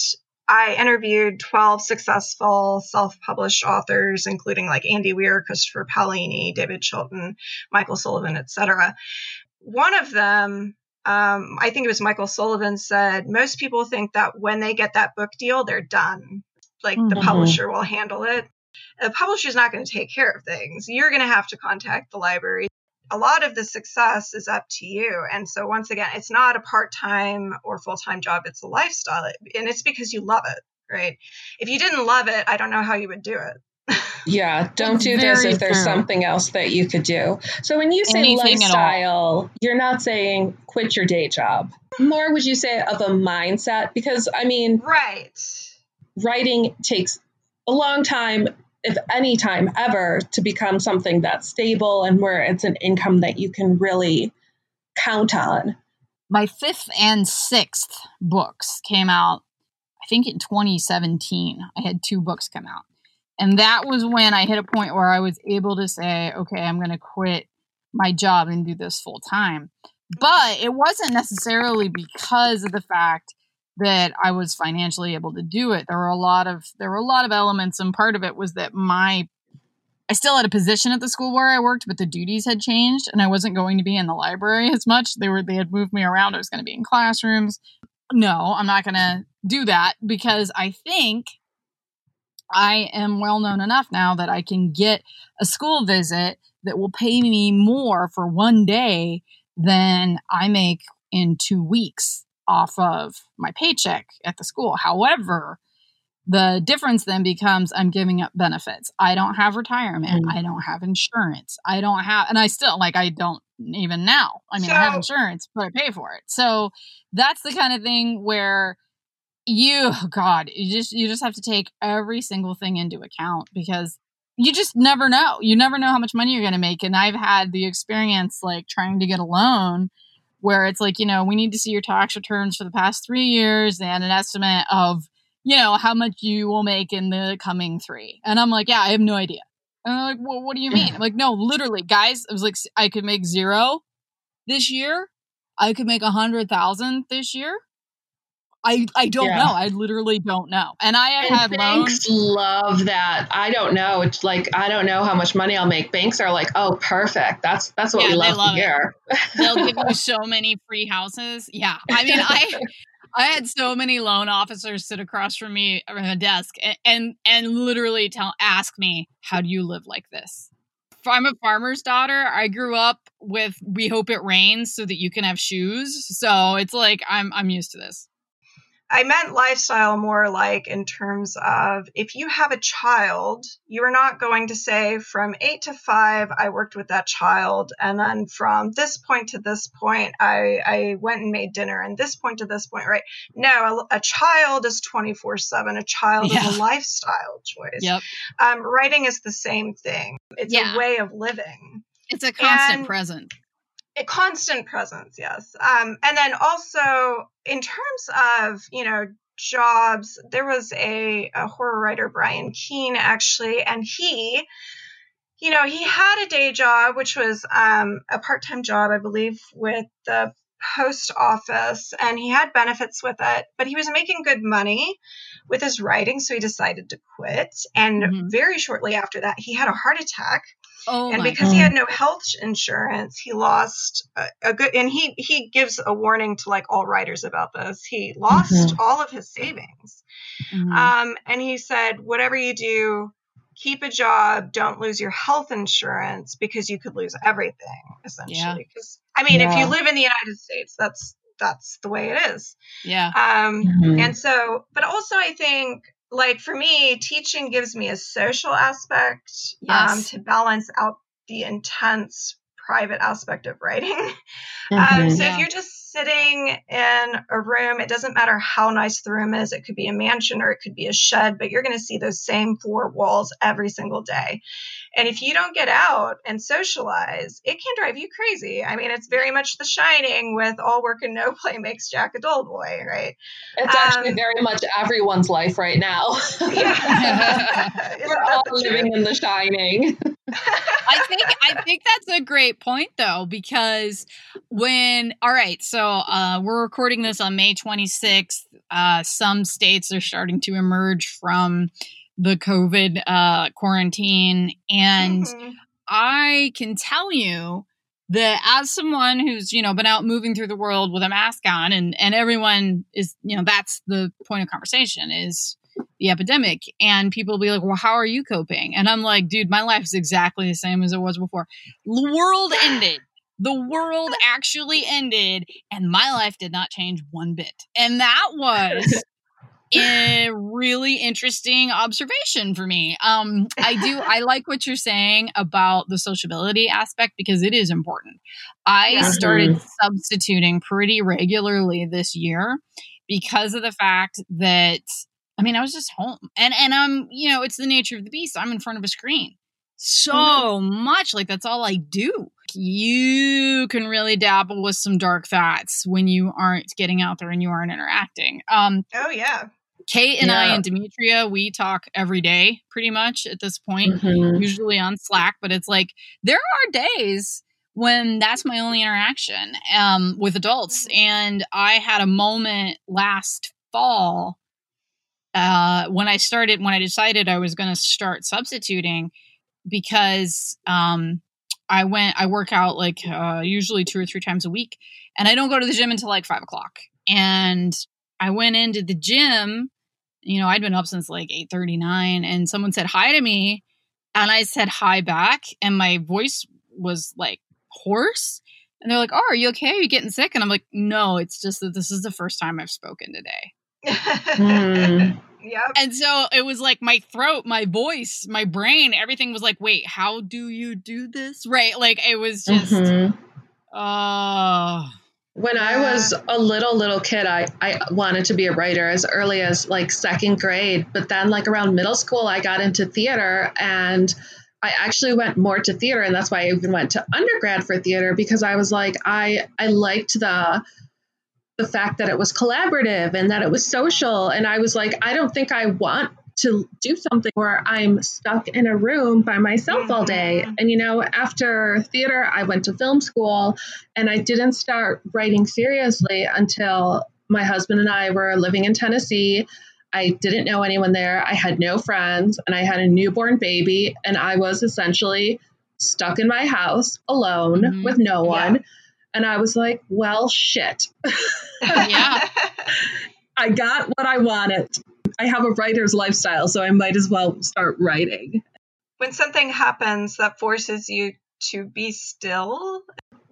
[0.50, 7.36] I interviewed 12 successful self published authors, including like Andy Weir, Christopher Paolini, David Chilton,
[7.72, 8.96] Michael Sullivan, etc.
[9.60, 14.40] One of them, um, I think it was Michael Sullivan, said most people think that
[14.40, 16.44] when they get that book deal, they're done.
[16.84, 17.10] Like mm-hmm.
[17.10, 18.48] the publisher will handle it.
[19.00, 20.86] The publisher's not going to take care of things.
[20.88, 22.70] You're going to have to contact the library
[23.12, 25.26] a lot of the success is up to you.
[25.32, 28.68] And so, once again, it's not a part time or full time job, it's a
[28.68, 29.24] lifestyle.
[29.56, 31.18] And it's because you love it, right?
[31.60, 33.98] If you didn't love it, I don't know how you would do it.
[34.26, 35.84] yeah, don't do this if there's true.
[35.84, 37.40] something else that you could do.
[37.64, 41.72] So, when you say Anything lifestyle, you're not saying quit your day job.
[42.00, 43.94] More would you say of a mindset?
[43.94, 45.32] Because, I mean, right.
[46.22, 47.20] Writing takes
[47.68, 48.50] a long time
[48.84, 53.38] if any time ever, to become something that's stable and where it's an income that
[53.38, 54.32] you can really
[54.98, 55.76] count on.
[56.30, 59.42] My fifth and sixth books came out,
[60.02, 61.60] I think in 2017.
[61.78, 62.84] I had two books come out.
[63.40, 66.62] And that was when I hit a point where I was able to say, okay,
[66.62, 67.48] I'm going to quit
[67.94, 69.72] my job and do this full time.
[70.20, 73.34] But it wasn't necessarily because of the fact
[73.80, 75.86] that I was financially able to do it.
[75.88, 78.36] There were a lot of there were a lot of elements, and part of it
[78.36, 79.28] was that my
[80.10, 82.62] I still had a position at the school where I worked, but the duties had
[82.62, 85.16] changed, and I wasn't going to be in the library as much.
[85.16, 86.36] They were they had moved me around.
[86.36, 87.60] I was going to be in classrooms.
[88.12, 91.28] No, I'm not going to do that because I think
[92.52, 95.04] I am well known enough now that I can get
[95.40, 99.22] a school visit that will pay me more for one day
[99.56, 104.76] than I make in two weeks off of my paycheck at the school.
[104.76, 105.60] However,
[106.26, 108.92] the difference then becomes I'm giving up benefits.
[109.00, 110.26] I don't have retirement.
[110.26, 110.34] Mm.
[110.36, 111.58] I don't have insurance.
[111.66, 114.42] I don't have, and I still like, I don't even now.
[114.52, 116.24] I mean, so, I have insurance, but I pay for it.
[116.26, 116.72] So
[117.14, 118.78] that's the kind of thing where
[119.46, 123.98] you, God, you just, you just have to take every single thing into account because
[124.38, 125.38] you just never know.
[125.42, 126.84] You never know how much money you're going to make.
[126.84, 129.90] And I've had the experience like trying to get a loan
[130.40, 133.06] where it's like, you know, we need to see your tax returns for the past
[133.06, 135.04] three years and an estimate of,
[135.44, 138.22] you know, how much you will make in the coming three.
[138.26, 139.42] And I'm like, yeah, I have no idea.
[139.86, 140.94] And I'm like, well, what do you mean?
[140.94, 143.82] I'm like, no, literally, guys, it was like, I could make zero
[144.48, 145.10] this year.
[145.58, 147.60] I could make a hundred thousand this year.
[148.64, 149.38] I I don't yeah.
[149.38, 149.52] know.
[149.52, 150.74] I literally don't know.
[150.82, 152.36] And I have and had banks loans.
[152.36, 153.28] love that.
[153.32, 154.02] I don't know.
[154.02, 155.92] It's like I don't know how much money I'll make.
[155.92, 157.42] Banks are like, oh, perfect.
[157.42, 158.96] That's that's what yeah, we love, love to hear.
[159.38, 161.50] They'll give you so many free houses.
[161.54, 162.62] Yeah, I mean, I
[163.16, 167.16] I had so many loan officers sit across from me at the desk and, and
[167.26, 170.50] and literally tell ask me, how do you live like this?
[171.08, 172.26] I'm a farmer's daughter.
[172.28, 176.06] I grew up with we hope it rains so that you can have shoes.
[176.18, 178.08] So it's like I'm I'm used to this.
[178.92, 183.92] I meant lifestyle more like in terms of if you have a child, you are
[183.92, 187.72] not going to say from eight to five, I worked with that child.
[187.80, 191.80] And then from this point to this point, I, I went and made dinner.
[191.80, 193.04] And this point to this point, right?
[193.36, 195.78] No, a, a child is 24 7.
[195.78, 196.48] A child yeah.
[196.48, 197.82] is a lifestyle choice.
[197.82, 198.02] Yep.
[198.40, 200.74] Um, writing is the same thing, it's yeah.
[200.74, 201.84] a way of living.
[202.10, 203.34] It's a constant and, present
[203.98, 205.56] A constant presence, yes.
[205.60, 208.10] Um, and then also in terms
[208.54, 214.46] of you know jobs, there was a, a horror writer, Brian Keene, actually, and he
[215.42, 218.98] you know, he had a day job, which was um, a part time job, I
[218.98, 220.34] believe, with the
[220.76, 224.98] post office, and he had benefits with it, but he was making good money
[225.48, 227.56] with his writing, so he decided to quit.
[227.76, 228.28] And mm-hmm.
[228.30, 230.44] very shortly after that, he had a heart attack.
[230.88, 231.54] Oh and because God.
[231.54, 234.74] he had no health insurance, he lost a, a, good.
[234.74, 237.84] And he he gives a warning to like all writers about this.
[237.84, 238.80] He lost mm-hmm.
[238.80, 240.04] all of his savings,
[240.54, 240.72] mm-hmm.
[240.72, 243.12] um, and he said, "Whatever you do,
[243.60, 248.68] keep a job, don't lose your health insurance because you could lose everything essentially.
[248.74, 249.00] Because.
[249.20, 249.52] I mean, yeah.
[249.52, 252.56] if you live in the United States, that's that's the way it is.
[252.86, 253.08] Yeah.
[253.08, 254.00] Um, mm-hmm.
[254.00, 259.32] and so, but also I think like for me, teaching gives me a social aspect
[259.68, 259.92] um, yes.
[259.92, 260.96] um, to balance out
[261.28, 262.38] the intense
[262.70, 263.98] private aspect of writing.
[264.72, 265.02] Mm-hmm.
[265.02, 265.34] Um, so yeah.
[265.34, 269.52] if you're just sitting in a room, it doesn't matter how nice the room is.
[269.52, 271.84] It could be a mansion or it could be a shed, but you're going to
[271.84, 274.42] see those same four walls every single day.
[274.96, 278.64] And if you don't get out and socialize, it can drive you crazy.
[278.64, 282.14] I mean, it's very much the shining with all work and no play makes Jack
[282.16, 283.16] a dull boy, right?
[283.58, 286.16] It's actually um, very much everyone's life right now.
[286.42, 287.98] Yeah.
[288.08, 289.98] We're all living in the shining.
[290.34, 294.06] I think I think that's a great point though, because
[294.50, 298.46] when all right, so uh, we're recording this on May 26th.
[298.72, 301.70] Uh, some states are starting to emerge from
[302.20, 304.52] the COVID uh, quarantine.
[304.70, 305.50] And mm-hmm.
[305.88, 307.66] I can tell you
[308.10, 311.44] that as someone who's, you know, been out moving through the world with a mask
[311.48, 315.58] on and, and everyone is, you know, that's the point of conversation is
[316.00, 316.62] the epidemic.
[316.80, 318.76] And people will be like, well, how are you coping?
[318.76, 321.48] And I'm like, dude, my life is exactly the same as it was before.
[321.86, 323.00] The world ended.
[323.42, 327.54] The world actually ended, and my life did not change one bit.
[327.74, 329.02] And that was
[329.74, 332.98] a really interesting observation for me.
[333.02, 337.70] Um, I do, I like what you're saying about the sociability aspect because it is
[337.70, 338.18] important.
[338.66, 339.12] I mm-hmm.
[339.12, 342.60] started substituting pretty regularly this year
[343.08, 344.82] because of the fact that
[345.40, 348.04] I mean, I was just home and, and I'm, you know, it's the nature of
[348.04, 348.38] the beast.
[348.38, 349.36] I'm in front of a screen
[349.80, 350.84] so mm-hmm.
[350.84, 351.14] much.
[351.14, 352.30] Like that's all I do.
[352.54, 357.42] You can really dabble with some dark thoughts when you aren't getting out there and
[357.42, 358.42] you aren't interacting.
[358.52, 359.46] Um, oh yeah.
[359.88, 360.40] Kate and yeah.
[360.40, 364.42] I and Demitria, we talk every day pretty much at this point, mm-hmm.
[364.42, 370.16] usually on Slack, but it's like there are days when that's my only interaction um,
[370.20, 370.86] with adults.
[370.88, 371.00] Mm-hmm.
[371.00, 374.39] And I had a moment last fall
[375.34, 379.12] uh, when I started, when I decided I was going to start substituting
[379.68, 381.22] because um,
[381.68, 384.78] I went, I work out like uh, usually two or three times a week,
[385.18, 386.80] and I don't go to the gym until like five o'clock.
[387.08, 387.74] And
[388.20, 389.70] I went into the gym
[390.22, 393.64] you know, I'd been up since like 8:39 and someone said hi to me
[394.16, 396.46] and I said hi back and my voice
[396.78, 398.42] was like hoarse
[398.82, 399.72] and they're like, "Oh, are you okay?
[399.72, 402.40] Are you getting sick?" And I'm like, "No, it's just that this is the first
[402.40, 403.54] time I've spoken today."
[403.86, 405.22] Mm.
[405.42, 405.72] Yep.
[405.78, 409.88] And so it was like my throat, my voice, my brain, everything was like, "Wait,
[409.88, 411.80] how do you do this?" Right?
[411.80, 413.16] Like it was just mm-hmm.
[413.74, 414.90] oh
[415.40, 415.70] when yeah.
[415.70, 419.42] I was a little little kid, I I wanted to be a writer as early
[419.42, 420.88] as like second grade.
[420.92, 424.14] But then like around middle school, I got into theater and
[424.62, 427.80] I actually went more to theater, and that's why I even went to undergrad for
[427.80, 430.62] theater because I was like I I liked the
[431.60, 434.96] the fact that it was collaborative and that it was social and I was like
[435.02, 439.38] I don't think I want to do something where I'm stuck in a room by
[439.40, 440.44] myself all day.
[440.46, 440.56] Mm-hmm.
[440.58, 443.58] And, you know, after theater, I went to film school
[443.96, 449.48] and I didn't start writing seriously until my husband and I were living in Tennessee.
[449.92, 451.22] I didn't know anyone there.
[451.26, 453.96] I had no friends and I had a newborn baby.
[454.06, 455.40] And I was essentially
[455.78, 457.84] stuck in my house alone mm-hmm.
[457.84, 458.56] with no one.
[458.56, 458.62] Yeah.
[459.14, 460.88] And I was like, well, shit.
[461.62, 462.28] yeah.
[463.38, 464.70] I got what I wanted.
[465.18, 468.44] I have a writer's lifestyle, so I might as well start writing.
[468.98, 471.14] When something happens that forces you
[471.52, 472.82] to be still,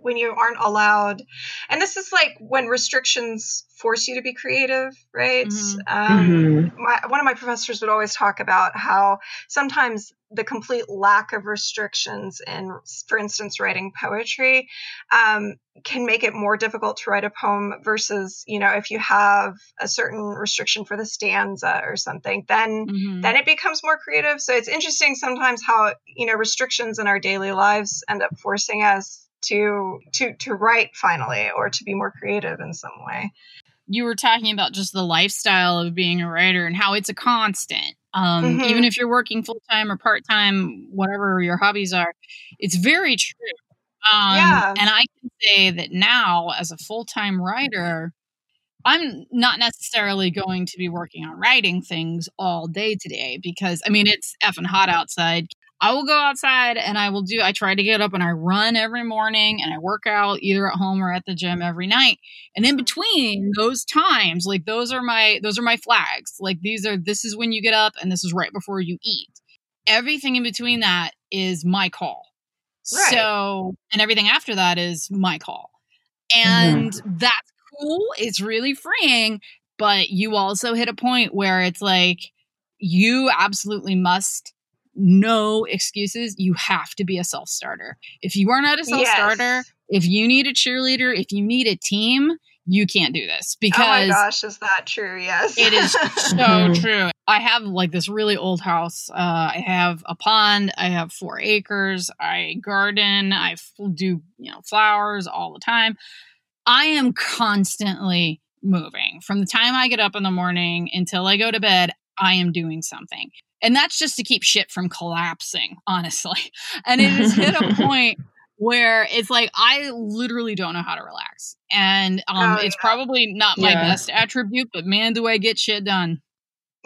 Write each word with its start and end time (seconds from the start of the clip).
when 0.08 0.16
you 0.16 0.32
aren't 0.32 0.58
allowed, 0.58 1.22
and 1.70 1.82
this 1.82 1.98
is 1.98 2.14
like 2.14 2.38
when 2.40 2.68
restrictions 2.68 3.66
force 3.76 4.08
you 4.08 4.16
to 4.16 4.22
be 4.22 4.34
creative, 4.34 4.94
right? 5.14 5.48
Mm-hmm. 5.48 5.80
Um, 5.86 6.30
mm-hmm. 6.30 6.82
My, 6.82 7.02
one 7.08 7.20
of 7.20 7.26
my 7.26 7.34
professors 7.34 7.82
would 7.82 7.90
always 7.90 8.16
talk 8.16 8.40
about 8.40 8.72
how 8.76 9.20
sometimes 9.50 10.14
the 10.32 10.46
complete 10.46 10.90
lack 10.90 11.34
of 11.34 11.46
restrictions 11.46 12.42
in, 12.46 12.72
for 13.08 13.18
instance, 13.18 13.60
writing 13.60 13.92
poetry 14.02 14.70
um, 15.12 15.56
can 15.84 16.06
make 16.06 16.24
it 16.24 16.34
more 16.34 16.58
difficult 16.58 16.98
to 16.98 17.10
write 17.12 17.24
a 17.24 17.30
poem 17.30 17.74
versus, 17.84 18.44
you 18.48 18.60
know, 18.60 18.72
if 18.72 18.90
you 18.90 19.00
have 19.00 19.56
a 19.80 19.88
certain 19.88 20.22
restriction 20.22 20.86
for 20.86 20.98
the 20.98 21.06
stanza 21.06 21.82
or 21.86 21.98
something, 21.98 22.46
then 22.48 22.88
mm-hmm. 22.88 23.22
then 23.22 23.36
it 23.36 23.46
becomes 23.46 23.82
more 23.84 23.98
creative. 23.98 24.42
So 24.42 24.54
it's 24.54 24.68
interesting 24.70 25.16
sometimes 25.16 25.62
how 25.62 25.94
you 26.08 26.26
know 26.26 26.34
restrictions 26.34 26.98
in 26.98 27.08
our 27.08 27.20
daily 27.20 27.52
lives 27.52 28.04
end 28.10 28.24
up 28.24 28.38
forcing 28.40 28.84
us 28.84 29.27
to 29.42 30.00
to 30.14 30.34
to 30.36 30.54
write 30.54 30.96
finally 30.96 31.50
or 31.56 31.70
to 31.70 31.84
be 31.84 31.94
more 31.94 32.12
creative 32.12 32.60
in 32.60 32.74
some 32.74 32.92
way 33.06 33.32
you 33.90 34.04
were 34.04 34.16
talking 34.16 34.52
about 34.52 34.74
just 34.74 34.92
the 34.92 35.04
lifestyle 35.04 35.80
of 35.80 35.96
being 35.96 36.22
a 36.22 36.30
writer 36.30 36.66
and 36.66 36.76
how 36.76 36.94
it's 36.94 37.10
a 37.10 37.14
constant 37.14 37.96
um, 38.14 38.44
mm-hmm. 38.44 38.62
even 38.62 38.84
if 38.84 38.98
you're 38.98 39.10
working 39.10 39.44
full-time 39.44 39.92
or 39.92 39.98
part-time 39.98 40.88
whatever 40.92 41.42
your 41.42 41.58
hobbies 41.58 41.94
are 41.94 42.14
it's 42.60 42.76
very 42.76 43.16
true 43.16 43.36
um, 44.12 44.36
yeah. 44.36 44.74
and 44.78 44.90
i 44.90 45.06
can 45.20 45.30
say 45.42 45.72
that 45.72 45.92
now 45.92 46.50
as 46.58 46.72
a 46.72 46.78
full-time 46.78 47.42
writer 47.42 48.14
I'm 48.88 49.26
not 49.32 49.60
necessarily 49.60 50.32
going 50.32 50.66
to 50.66 50.78
be 50.78 50.88
working 50.88 51.26
on 51.26 51.38
writing 51.38 51.82
things 51.82 52.30
all 52.40 52.68
day 52.68 52.96
today 52.96 53.38
because 53.42 53.82
I 53.86 53.90
mean 53.90 54.08
it's 54.08 54.34
effing 54.42 54.66
hot 54.66 54.88
outside. 54.88 55.48
I 55.80 55.94
will 55.94 56.06
go 56.06 56.18
outside 56.18 56.78
and 56.78 56.98
I 56.98 57.10
will 57.10 57.22
do 57.22 57.40
I 57.42 57.52
try 57.52 57.76
to 57.76 57.84
get 57.84 58.02
up 58.02 58.14
and 58.14 58.24
I 58.24 58.32
run 58.32 58.76
every 58.76 59.04
morning 59.04 59.60
and 59.62 59.74
I 59.74 59.78
work 59.78 60.08
out 60.08 60.40
either 60.42 60.68
at 60.68 60.78
home 60.78 61.02
or 61.04 61.14
at 61.14 61.24
the 61.26 61.36
gym 61.36 61.62
every 61.62 61.88
night. 61.88 62.18
And 62.56 62.66
in 62.66 62.78
between 62.78 63.52
those 63.56 63.86
times, 63.86 64.46
like 64.46 64.66
those 64.66 64.92
are 64.92 65.04
my 65.04 65.40
those 65.44 65.60
are 65.60 65.64
my 65.64 65.78
flags. 65.78 66.36
Like 66.40 66.62
these 66.62 66.86
are 66.86 66.98
this 66.98 67.24
is 67.24 67.38
when 67.38 67.52
you 67.52 67.62
get 67.62 67.76
up 67.76 67.94
and 68.02 68.12
this 68.12 68.24
is 68.24 68.34
right 68.34 68.52
before 68.52 68.80
you 68.80 68.98
eat. 69.04 69.30
Everything 69.86 70.36
in 70.36 70.44
between 70.44 70.80
that 70.80 71.12
is 71.32 71.64
my 71.64 71.90
call. 71.90 72.24
Right. 72.94 73.12
So 73.12 73.76
and 73.94 74.02
everything 74.02 74.30
after 74.30 74.56
that 74.56 74.80
is 74.80 75.10
my 75.12 75.38
call. 75.38 75.70
Mm-hmm. 76.34 76.50
And 76.50 76.92
mm-hmm. 76.92 77.18
that's 77.18 77.52
cool. 77.80 78.06
It's 78.18 78.42
really 78.42 78.74
freeing. 78.74 79.42
But 79.78 80.10
you 80.10 80.36
also 80.36 80.74
hit 80.74 80.90
a 80.90 80.94
point 80.94 81.36
where 81.36 81.62
it's 81.62 81.82
like, 81.82 82.20
you 82.80 83.30
absolutely 83.36 83.94
must 83.94 84.54
no 84.98 85.64
excuses. 85.66 86.36
You 86.38 86.54
have 86.56 86.90
to 86.96 87.06
be 87.06 87.18
a 87.18 87.24
self 87.24 87.50
starter. 87.50 87.98
If 88.22 88.36
you 88.36 88.50
are 88.52 88.62
not 88.62 88.80
a 88.80 88.86
self 88.86 89.08
starter, 89.08 89.58
yes. 89.58 89.74
if 89.90 90.06
you 90.06 90.28
need 90.28 90.48
a 90.48 90.54
cheerleader, 90.54 91.18
if 91.18 91.32
you 91.32 91.44
need 91.44 91.68
a 91.68 91.76
team, 91.76 92.38
you 92.70 92.86
can't 92.86 93.14
do 93.14 93.26
this 93.26 93.56
because 93.60 93.86
oh 93.86 93.88
my 93.88 94.08
gosh, 94.08 94.44
is 94.44 94.58
that 94.58 94.86
true? 94.86 95.20
Yes, 95.20 95.58
it 95.58 95.72
is 95.72 95.92
so 96.18 96.74
true. 96.74 97.10
I 97.26 97.40
have 97.40 97.64
like 97.64 97.92
this 97.92 98.10
really 98.10 98.36
old 98.36 98.60
house. 98.60 99.10
Uh, 99.10 99.52
I 99.56 99.64
have 99.66 100.04
a 100.06 100.16
pond. 100.16 100.74
I 100.78 100.90
have 100.90 101.14
four 101.14 101.40
acres. 101.40 102.12
I 102.20 102.56
garden. 102.62 103.32
I 103.32 103.56
do 103.94 104.22
you 104.38 104.52
know 104.52 104.62
flowers 104.66 105.28
all 105.28 105.54
the 105.54 105.60
time. 105.60 105.98
I 106.66 106.86
am 106.86 107.14
constantly 107.14 108.42
moving 108.62 109.22
from 109.24 109.40
the 109.40 109.46
time 109.46 109.74
I 109.74 109.88
get 109.88 110.02
up 110.02 110.16
in 110.16 110.24
the 110.24 110.32
morning 110.32 110.90
until 110.92 111.26
I 111.26 111.38
go 111.38 111.50
to 111.50 111.62
bed. 111.62 111.92
I 112.18 112.34
am 112.34 112.52
doing 112.52 112.82
something. 112.82 113.30
And 113.62 113.76
that's 113.76 113.98
just 113.98 114.16
to 114.18 114.24
keep 114.24 114.44
shit 114.44 114.72
from 114.72 114.90
collapsing, 114.90 115.78
honestly. 115.88 116.40
And 116.86 117.02
it 117.02 117.10
has 117.10 117.34
hit 117.34 117.56
a 117.56 117.76
point 117.82 118.20
where 118.58 119.08
it's 119.10 119.30
like 119.30 119.50
I 119.54 119.92
literally 119.92 120.56
don't 120.56 120.74
know 120.74 120.82
how 120.82 120.96
to 120.96 121.04
relax. 121.04 121.56
And 121.72 122.24
um, 122.28 122.58
oh, 122.58 122.62
it's 122.62 122.76
yeah. 122.76 122.82
probably 122.82 123.34
not 123.34 123.58
my 123.58 123.72
yeah. 123.72 123.82
best 123.82 124.10
attribute, 124.10 124.70
but 124.74 124.86
man, 124.86 125.14
do 125.14 125.28
I 125.28 125.38
get 125.38 125.60
shit 125.60 125.84
done. 125.84 126.22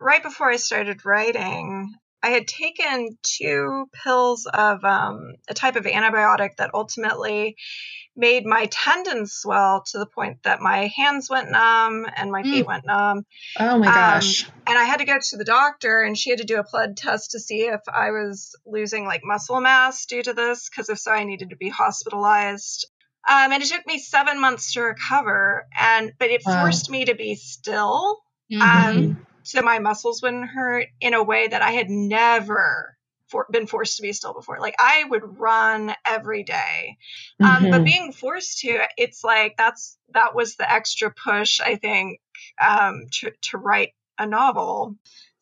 right 0.00 0.22
before 0.22 0.50
I 0.50 0.56
started 0.56 1.04
writing, 1.04 1.94
I 2.22 2.30
had 2.30 2.46
taken 2.46 3.18
two 3.22 3.86
pills 4.04 4.46
of 4.46 4.84
um, 4.84 5.34
a 5.48 5.54
type 5.54 5.76
of 5.76 5.84
antibiotic 5.84 6.56
that 6.58 6.70
ultimately 6.74 7.56
made 8.14 8.44
my 8.44 8.66
tendons 8.70 9.32
swell 9.32 9.82
to 9.90 9.98
the 9.98 10.06
point 10.06 10.42
that 10.42 10.60
my 10.60 10.92
hands 10.94 11.30
went 11.30 11.50
numb 11.50 12.06
and 12.16 12.30
my 12.30 12.42
feet 12.42 12.64
mm. 12.64 12.68
went 12.68 12.84
numb. 12.84 13.24
Oh 13.58 13.78
my 13.78 13.86
um, 13.86 13.94
gosh. 13.94 14.44
Um, 14.44 14.52
and 14.68 14.78
I 14.78 14.84
had 14.84 14.98
to 14.98 15.04
go 15.04 15.18
to 15.18 15.36
the 15.36 15.44
doctor 15.44 16.02
and 16.02 16.16
she 16.16 16.30
had 16.30 16.38
to 16.38 16.44
do 16.44 16.58
a 16.58 16.64
blood 16.70 16.96
test 16.96 17.32
to 17.32 17.40
see 17.40 17.62
if 17.62 17.80
I 17.92 18.10
was 18.10 18.54
losing 18.66 19.06
like 19.06 19.22
muscle 19.24 19.60
mass 19.60 20.04
due 20.06 20.22
to 20.22 20.34
this, 20.34 20.68
because 20.68 20.88
if 20.88 20.98
so, 20.98 21.10
I 21.10 21.24
needed 21.24 21.50
to 21.50 21.56
be 21.56 21.68
hospitalized. 21.68 22.88
Um, 23.28 23.52
and 23.52 23.62
it 23.62 23.68
took 23.68 23.86
me 23.86 23.98
seven 23.98 24.40
months 24.40 24.74
to 24.74 24.82
recover. 24.82 25.66
And 25.78 26.12
but 26.18 26.30
it 26.30 26.42
wow. 26.44 26.62
forced 26.62 26.90
me 26.90 27.06
to 27.06 27.14
be 27.14 27.34
still. 27.34 28.18
Mm-hmm. 28.52 28.98
Um, 28.98 29.26
so 29.42 29.62
my 29.62 29.78
muscles 29.78 30.22
wouldn't 30.22 30.48
hurt 30.48 30.88
in 31.00 31.14
a 31.14 31.22
way 31.22 31.48
that 31.48 31.62
I 31.62 31.72
had 31.72 31.88
never 31.88 32.96
for, 33.32 33.46
been 33.50 33.66
forced 33.66 33.96
to 33.96 34.02
be 34.02 34.12
still 34.12 34.34
before. 34.34 34.60
Like 34.60 34.76
I 34.78 35.04
would 35.08 35.38
run 35.38 35.94
every 36.06 36.44
day. 36.44 36.98
Um, 37.40 37.48
mm-hmm. 37.48 37.70
but 37.70 37.84
being 37.84 38.12
forced 38.12 38.60
to, 38.60 38.78
it's 38.96 39.24
like 39.24 39.56
that's 39.56 39.98
that 40.14 40.34
was 40.36 40.56
the 40.56 40.70
extra 40.70 41.10
push 41.10 41.60
I 41.60 41.76
think 41.76 42.20
um, 42.60 43.06
to 43.12 43.32
to 43.50 43.58
write 43.58 43.94
a 44.18 44.26
novel. 44.26 44.96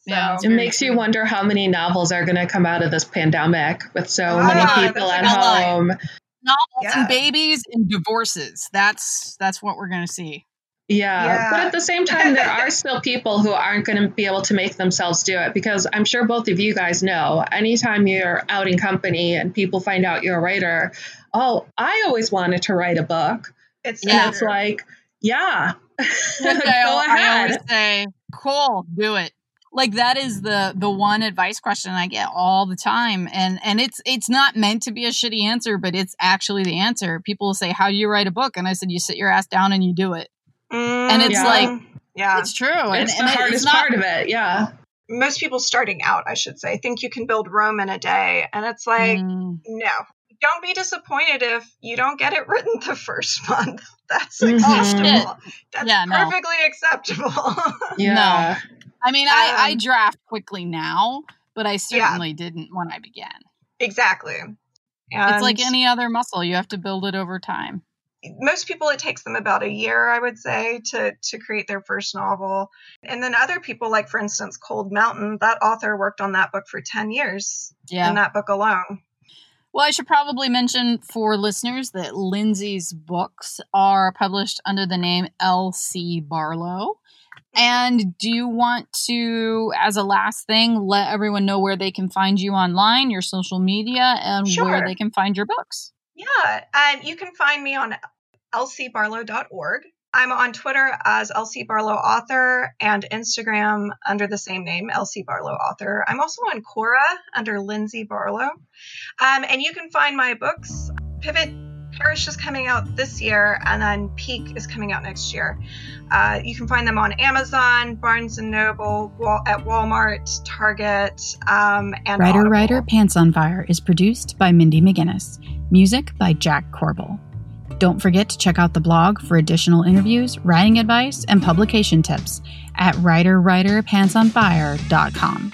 So, 0.08 0.14
yeah, 0.14 0.38
it 0.42 0.48
makes 0.48 0.80
you 0.80 0.96
wonder 0.96 1.26
how 1.26 1.42
many 1.42 1.68
novels 1.68 2.10
are 2.10 2.24
going 2.24 2.36
to 2.36 2.46
come 2.46 2.64
out 2.64 2.82
of 2.82 2.90
this 2.90 3.04
pandemic 3.04 3.82
with 3.92 4.08
so 4.08 4.24
oh, 4.24 4.42
many 4.42 4.88
people 4.88 5.10
at 5.10 5.26
home. 5.26 5.88
Novels 5.88 6.56
yeah. 6.80 7.00
and 7.00 7.08
babies 7.08 7.62
and 7.70 7.86
divorces. 7.86 8.66
That's 8.72 9.36
that's 9.38 9.62
what 9.62 9.76
we're 9.76 9.90
going 9.90 10.06
to 10.06 10.12
see. 10.12 10.46
Yeah, 10.90 11.24
yeah, 11.24 11.50
but 11.52 11.60
at 11.60 11.72
the 11.72 11.80
same 11.80 12.04
time, 12.04 12.34
there 12.34 12.50
are 12.50 12.68
still 12.82 13.00
people 13.00 13.38
who 13.38 13.52
aren't 13.52 13.84
going 13.84 14.02
to 14.02 14.08
be 14.08 14.26
able 14.26 14.42
to 14.42 14.54
make 14.54 14.74
themselves 14.74 15.22
do 15.22 15.38
it 15.38 15.54
because 15.54 15.86
I'm 15.92 16.04
sure 16.04 16.26
both 16.26 16.48
of 16.48 16.58
you 16.58 16.74
guys 16.74 17.00
know 17.00 17.44
anytime 17.52 18.08
you're 18.08 18.42
out 18.48 18.66
in 18.66 18.76
company 18.76 19.36
and 19.36 19.54
people 19.54 19.78
find 19.78 20.04
out 20.04 20.24
you're 20.24 20.36
a 20.36 20.40
writer, 20.40 20.90
oh, 21.32 21.66
I 21.78 22.02
always 22.08 22.32
wanted 22.32 22.62
to 22.62 22.74
write 22.74 22.98
a 22.98 23.04
book. 23.04 23.54
It's 23.84 24.04
and 24.04 24.30
it's 24.30 24.42
like, 24.42 24.84
yeah, 25.22 25.74
go 25.98 26.04
ahead. 26.04 26.66
I 26.68 27.42
always 27.42 27.58
say, 27.68 28.06
cool, 28.34 28.84
do 28.92 29.14
it. 29.14 29.30
Like 29.72 29.92
that 29.92 30.18
is 30.18 30.42
the 30.42 30.72
the 30.74 30.90
one 30.90 31.22
advice 31.22 31.60
question 31.60 31.92
I 31.92 32.08
get 32.08 32.28
all 32.34 32.66
the 32.66 32.74
time, 32.74 33.28
and 33.32 33.60
and 33.62 33.80
it's 33.80 34.00
it's 34.04 34.28
not 34.28 34.56
meant 34.56 34.82
to 34.82 34.90
be 34.90 35.04
a 35.04 35.10
shitty 35.10 35.44
answer, 35.44 35.78
but 35.78 35.94
it's 35.94 36.16
actually 36.20 36.64
the 36.64 36.80
answer. 36.80 37.20
People 37.20 37.46
will 37.46 37.54
say, 37.54 37.70
"How 37.70 37.90
do 37.90 37.94
you 37.94 38.08
write 38.08 38.26
a 38.26 38.32
book?" 38.32 38.56
And 38.56 38.66
I 38.66 38.72
said, 38.72 38.90
"You 38.90 38.98
sit 38.98 39.16
your 39.16 39.30
ass 39.30 39.46
down 39.46 39.70
and 39.70 39.84
you 39.84 39.94
do 39.94 40.14
it." 40.14 40.28
Mm, 40.72 41.10
and 41.10 41.22
it's 41.22 41.34
yeah. 41.34 41.44
like, 41.44 41.82
yeah, 42.14 42.38
it's 42.38 42.52
true. 42.52 42.68
It's 42.92 43.18
and, 43.18 43.26
the 43.26 43.30
and 43.30 43.30
hardest 43.30 43.54
it's 43.54 43.64
not, 43.64 43.74
part 43.74 43.94
of 43.94 44.00
it. 44.00 44.28
Yeah. 44.28 44.68
Most 45.08 45.40
people 45.40 45.58
starting 45.58 46.02
out, 46.02 46.24
I 46.26 46.34
should 46.34 46.60
say, 46.60 46.78
think 46.78 47.02
you 47.02 47.10
can 47.10 47.26
build 47.26 47.48
Rome 47.50 47.80
in 47.80 47.88
a 47.88 47.98
day. 47.98 48.46
And 48.52 48.64
it's 48.64 48.86
like, 48.86 49.18
mm. 49.18 49.58
no, 49.66 49.90
don't 50.40 50.62
be 50.62 50.72
disappointed 50.72 51.42
if 51.42 51.68
you 51.80 51.96
don't 51.96 52.18
get 52.18 52.32
it 52.32 52.46
written 52.48 52.74
the 52.86 52.94
first 52.94 53.48
month. 53.48 53.82
That's 54.08 54.40
mm-hmm. 54.40 54.56
acceptable. 54.56 55.38
That's 55.72 55.88
yeah, 55.88 56.04
perfectly 56.06 56.56
no. 56.60 56.66
acceptable. 56.66 57.62
yeah. 57.98 58.14
No. 58.14 58.76
I 59.02 59.12
mean, 59.12 59.28
um, 59.28 59.34
I, 59.34 59.54
I 59.58 59.72
um, 59.72 59.78
draft 59.78 60.18
quickly 60.26 60.64
now, 60.64 61.22
but 61.54 61.66
I 61.66 61.78
certainly 61.78 62.30
yeah. 62.30 62.36
didn't 62.36 62.68
when 62.72 62.92
I 62.92 62.98
began. 62.98 63.30
Exactly. 63.78 64.36
And 65.12 65.34
it's 65.34 65.42
like 65.42 65.58
any 65.58 65.86
other 65.86 66.08
muscle, 66.08 66.44
you 66.44 66.54
have 66.54 66.68
to 66.68 66.78
build 66.78 67.04
it 67.06 67.14
over 67.14 67.40
time 67.40 67.82
most 68.38 68.68
people 68.68 68.88
it 68.88 68.98
takes 68.98 69.22
them 69.22 69.36
about 69.36 69.62
a 69.62 69.70
year 69.70 70.08
i 70.08 70.18
would 70.18 70.38
say 70.38 70.80
to 70.84 71.12
to 71.22 71.38
create 71.38 71.66
their 71.66 71.80
first 71.80 72.14
novel 72.14 72.70
and 73.02 73.22
then 73.22 73.34
other 73.34 73.60
people 73.60 73.90
like 73.90 74.08
for 74.08 74.20
instance 74.20 74.56
cold 74.56 74.92
mountain 74.92 75.38
that 75.40 75.58
author 75.62 75.96
worked 75.96 76.20
on 76.20 76.32
that 76.32 76.52
book 76.52 76.64
for 76.68 76.80
10 76.80 77.10
years 77.10 77.74
yeah 77.88 78.08
in 78.08 78.14
that 78.16 78.32
book 78.32 78.48
alone 78.48 79.02
well 79.72 79.86
i 79.86 79.90
should 79.90 80.06
probably 80.06 80.48
mention 80.48 80.98
for 80.98 81.36
listeners 81.36 81.90
that 81.92 82.14
lindsay's 82.14 82.92
books 82.92 83.60
are 83.72 84.12
published 84.12 84.60
under 84.66 84.86
the 84.86 84.98
name 84.98 85.28
lc 85.40 86.28
barlow 86.28 86.96
and 87.54 88.16
do 88.18 88.30
you 88.30 88.46
want 88.46 88.92
to, 89.06 89.72
as 89.76 89.96
a 89.96 90.04
last 90.04 90.46
thing, 90.46 90.86
let 90.86 91.08
everyone 91.08 91.44
know 91.44 91.58
where 91.58 91.76
they 91.76 91.90
can 91.90 92.08
find 92.08 92.40
you 92.40 92.52
online, 92.52 93.10
your 93.10 93.22
social 93.22 93.58
media, 93.58 94.18
and 94.20 94.46
sure. 94.46 94.66
where 94.66 94.86
they 94.86 94.94
can 94.94 95.10
find 95.10 95.36
your 95.36 95.46
books? 95.46 95.92
Yeah, 96.20 96.64
and 96.74 97.04
you 97.04 97.16
can 97.16 97.34
find 97.34 97.62
me 97.62 97.76
on 97.76 97.96
lcbarlow.org. 98.54 99.82
I'm 100.12 100.32
on 100.32 100.52
Twitter 100.52 100.98
as 101.04 101.30
LC 101.30 101.66
Barlow 101.66 101.94
Author 101.94 102.74
and 102.80 103.06
Instagram 103.10 103.90
under 104.06 104.26
the 104.26 104.36
same 104.36 104.64
name, 104.64 104.90
LC 104.92 105.24
Barlow 105.24 105.52
Author. 105.52 106.04
I'm 106.06 106.20
also 106.20 106.42
on 106.42 106.62
Quora 106.62 107.16
under 107.34 107.60
Lindsay 107.60 108.04
Barlow. 108.04 108.50
Um, 109.20 109.44
and 109.48 109.62
you 109.62 109.72
can 109.72 109.88
find 109.90 110.16
my 110.16 110.34
books. 110.34 110.90
Pivot 111.20 111.69
Parish 112.00 112.28
is 112.28 112.36
coming 112.36 112.66
out 112.66 112.96
this 112.96 113.20
year, 113.20 113.60
and 113.66 113.80
then 113.80 114.08
Peak 114.16 114.56
is 114.56 114.66
coming 114.66 114.92
out 114.92 115.02
next 115.02 115.34
year. 115.34 115.58
Uh, 116.10 116.40
you 116.42 116.56
can 116.56 116.66
find 116.66 116.86
them 116.86 116.96
on 116.98 117.12
Amazon, 117.12 117.94
Barnes 117.94 118.38
and 118.38 118.50
Noble, 118.50 119.12
Wal- 119.18 119.42
at 119.46 119.60
Walmart, 119.64 120.28
Target, 120.44 121.36
um, 121.46 121.94
and 122.06 122.18
Writer 122.18 122.40
Audible. 122.40 122.50
Writer 122.50 122.82
Pants 122.82 123.16
on 123.16 123.32
Fire 123.32 123.64
is 123.68 123.78
produced 123.80 124.36
by 124.38 124.50
Mindy 124.50 124.80
McGinnis. 124.80 125.38
Music 125.70 126.16
by 126.18 126.32
Jack 126.32 126.64
Corbel. 126.72 127.20
Don't 127.78 128.00
forget 128.00 128.28
to 128.30 128.38
check 128.38 128.58
out 128.58 128.74
the 128.74 128.80
blog 128.80 129.20
for 129.20 129.36
additional 129.36 129.82
interviews, 129.84 130.38
writing 130.40 130.78
advice, 130.78 131.24
and 131.28 131.40
publication 131.42 132.02
tips 132.02 132.40
at 132.76 132.94
writerwriterpantsonfire.com. 132.96 135.52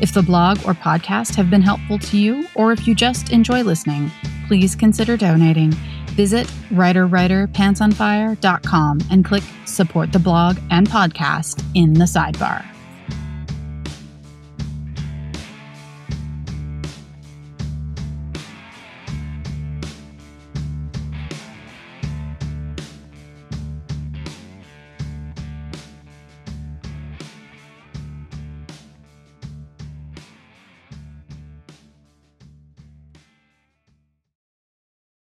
If 0.00 0.14
the 0.14 0.22
blog 0.22 0.58
or 0.66 0.74
podcast 0.74 1.34
have 1.36 1.50
been 1.50 1.62
helpful 1.62 1.98
to 1.98 2.16
you, 2.16 2.46
or 2.54 2.72
if 2.72 2.86
you 2.86 2.94
just 2.94 3.32
enjoy 3.32 3.62
listening, 3.62 4.10
please 4.46 4.74
consider 4.74 5.16
donating. 5.16 5.72
Visit 6.12 6.46
writerwriterpantsonfire.com 6.70 8.98
and 9.10 9.24
click 9.24 9.42
support 9.64 10.12
the 10.12 10.18
blog 10.18 10.58
and 10.70 10.86
podcast 10.88 11.64
in 11.74 11.94
the 11.94 12.04
sidebar. 12.04 12.71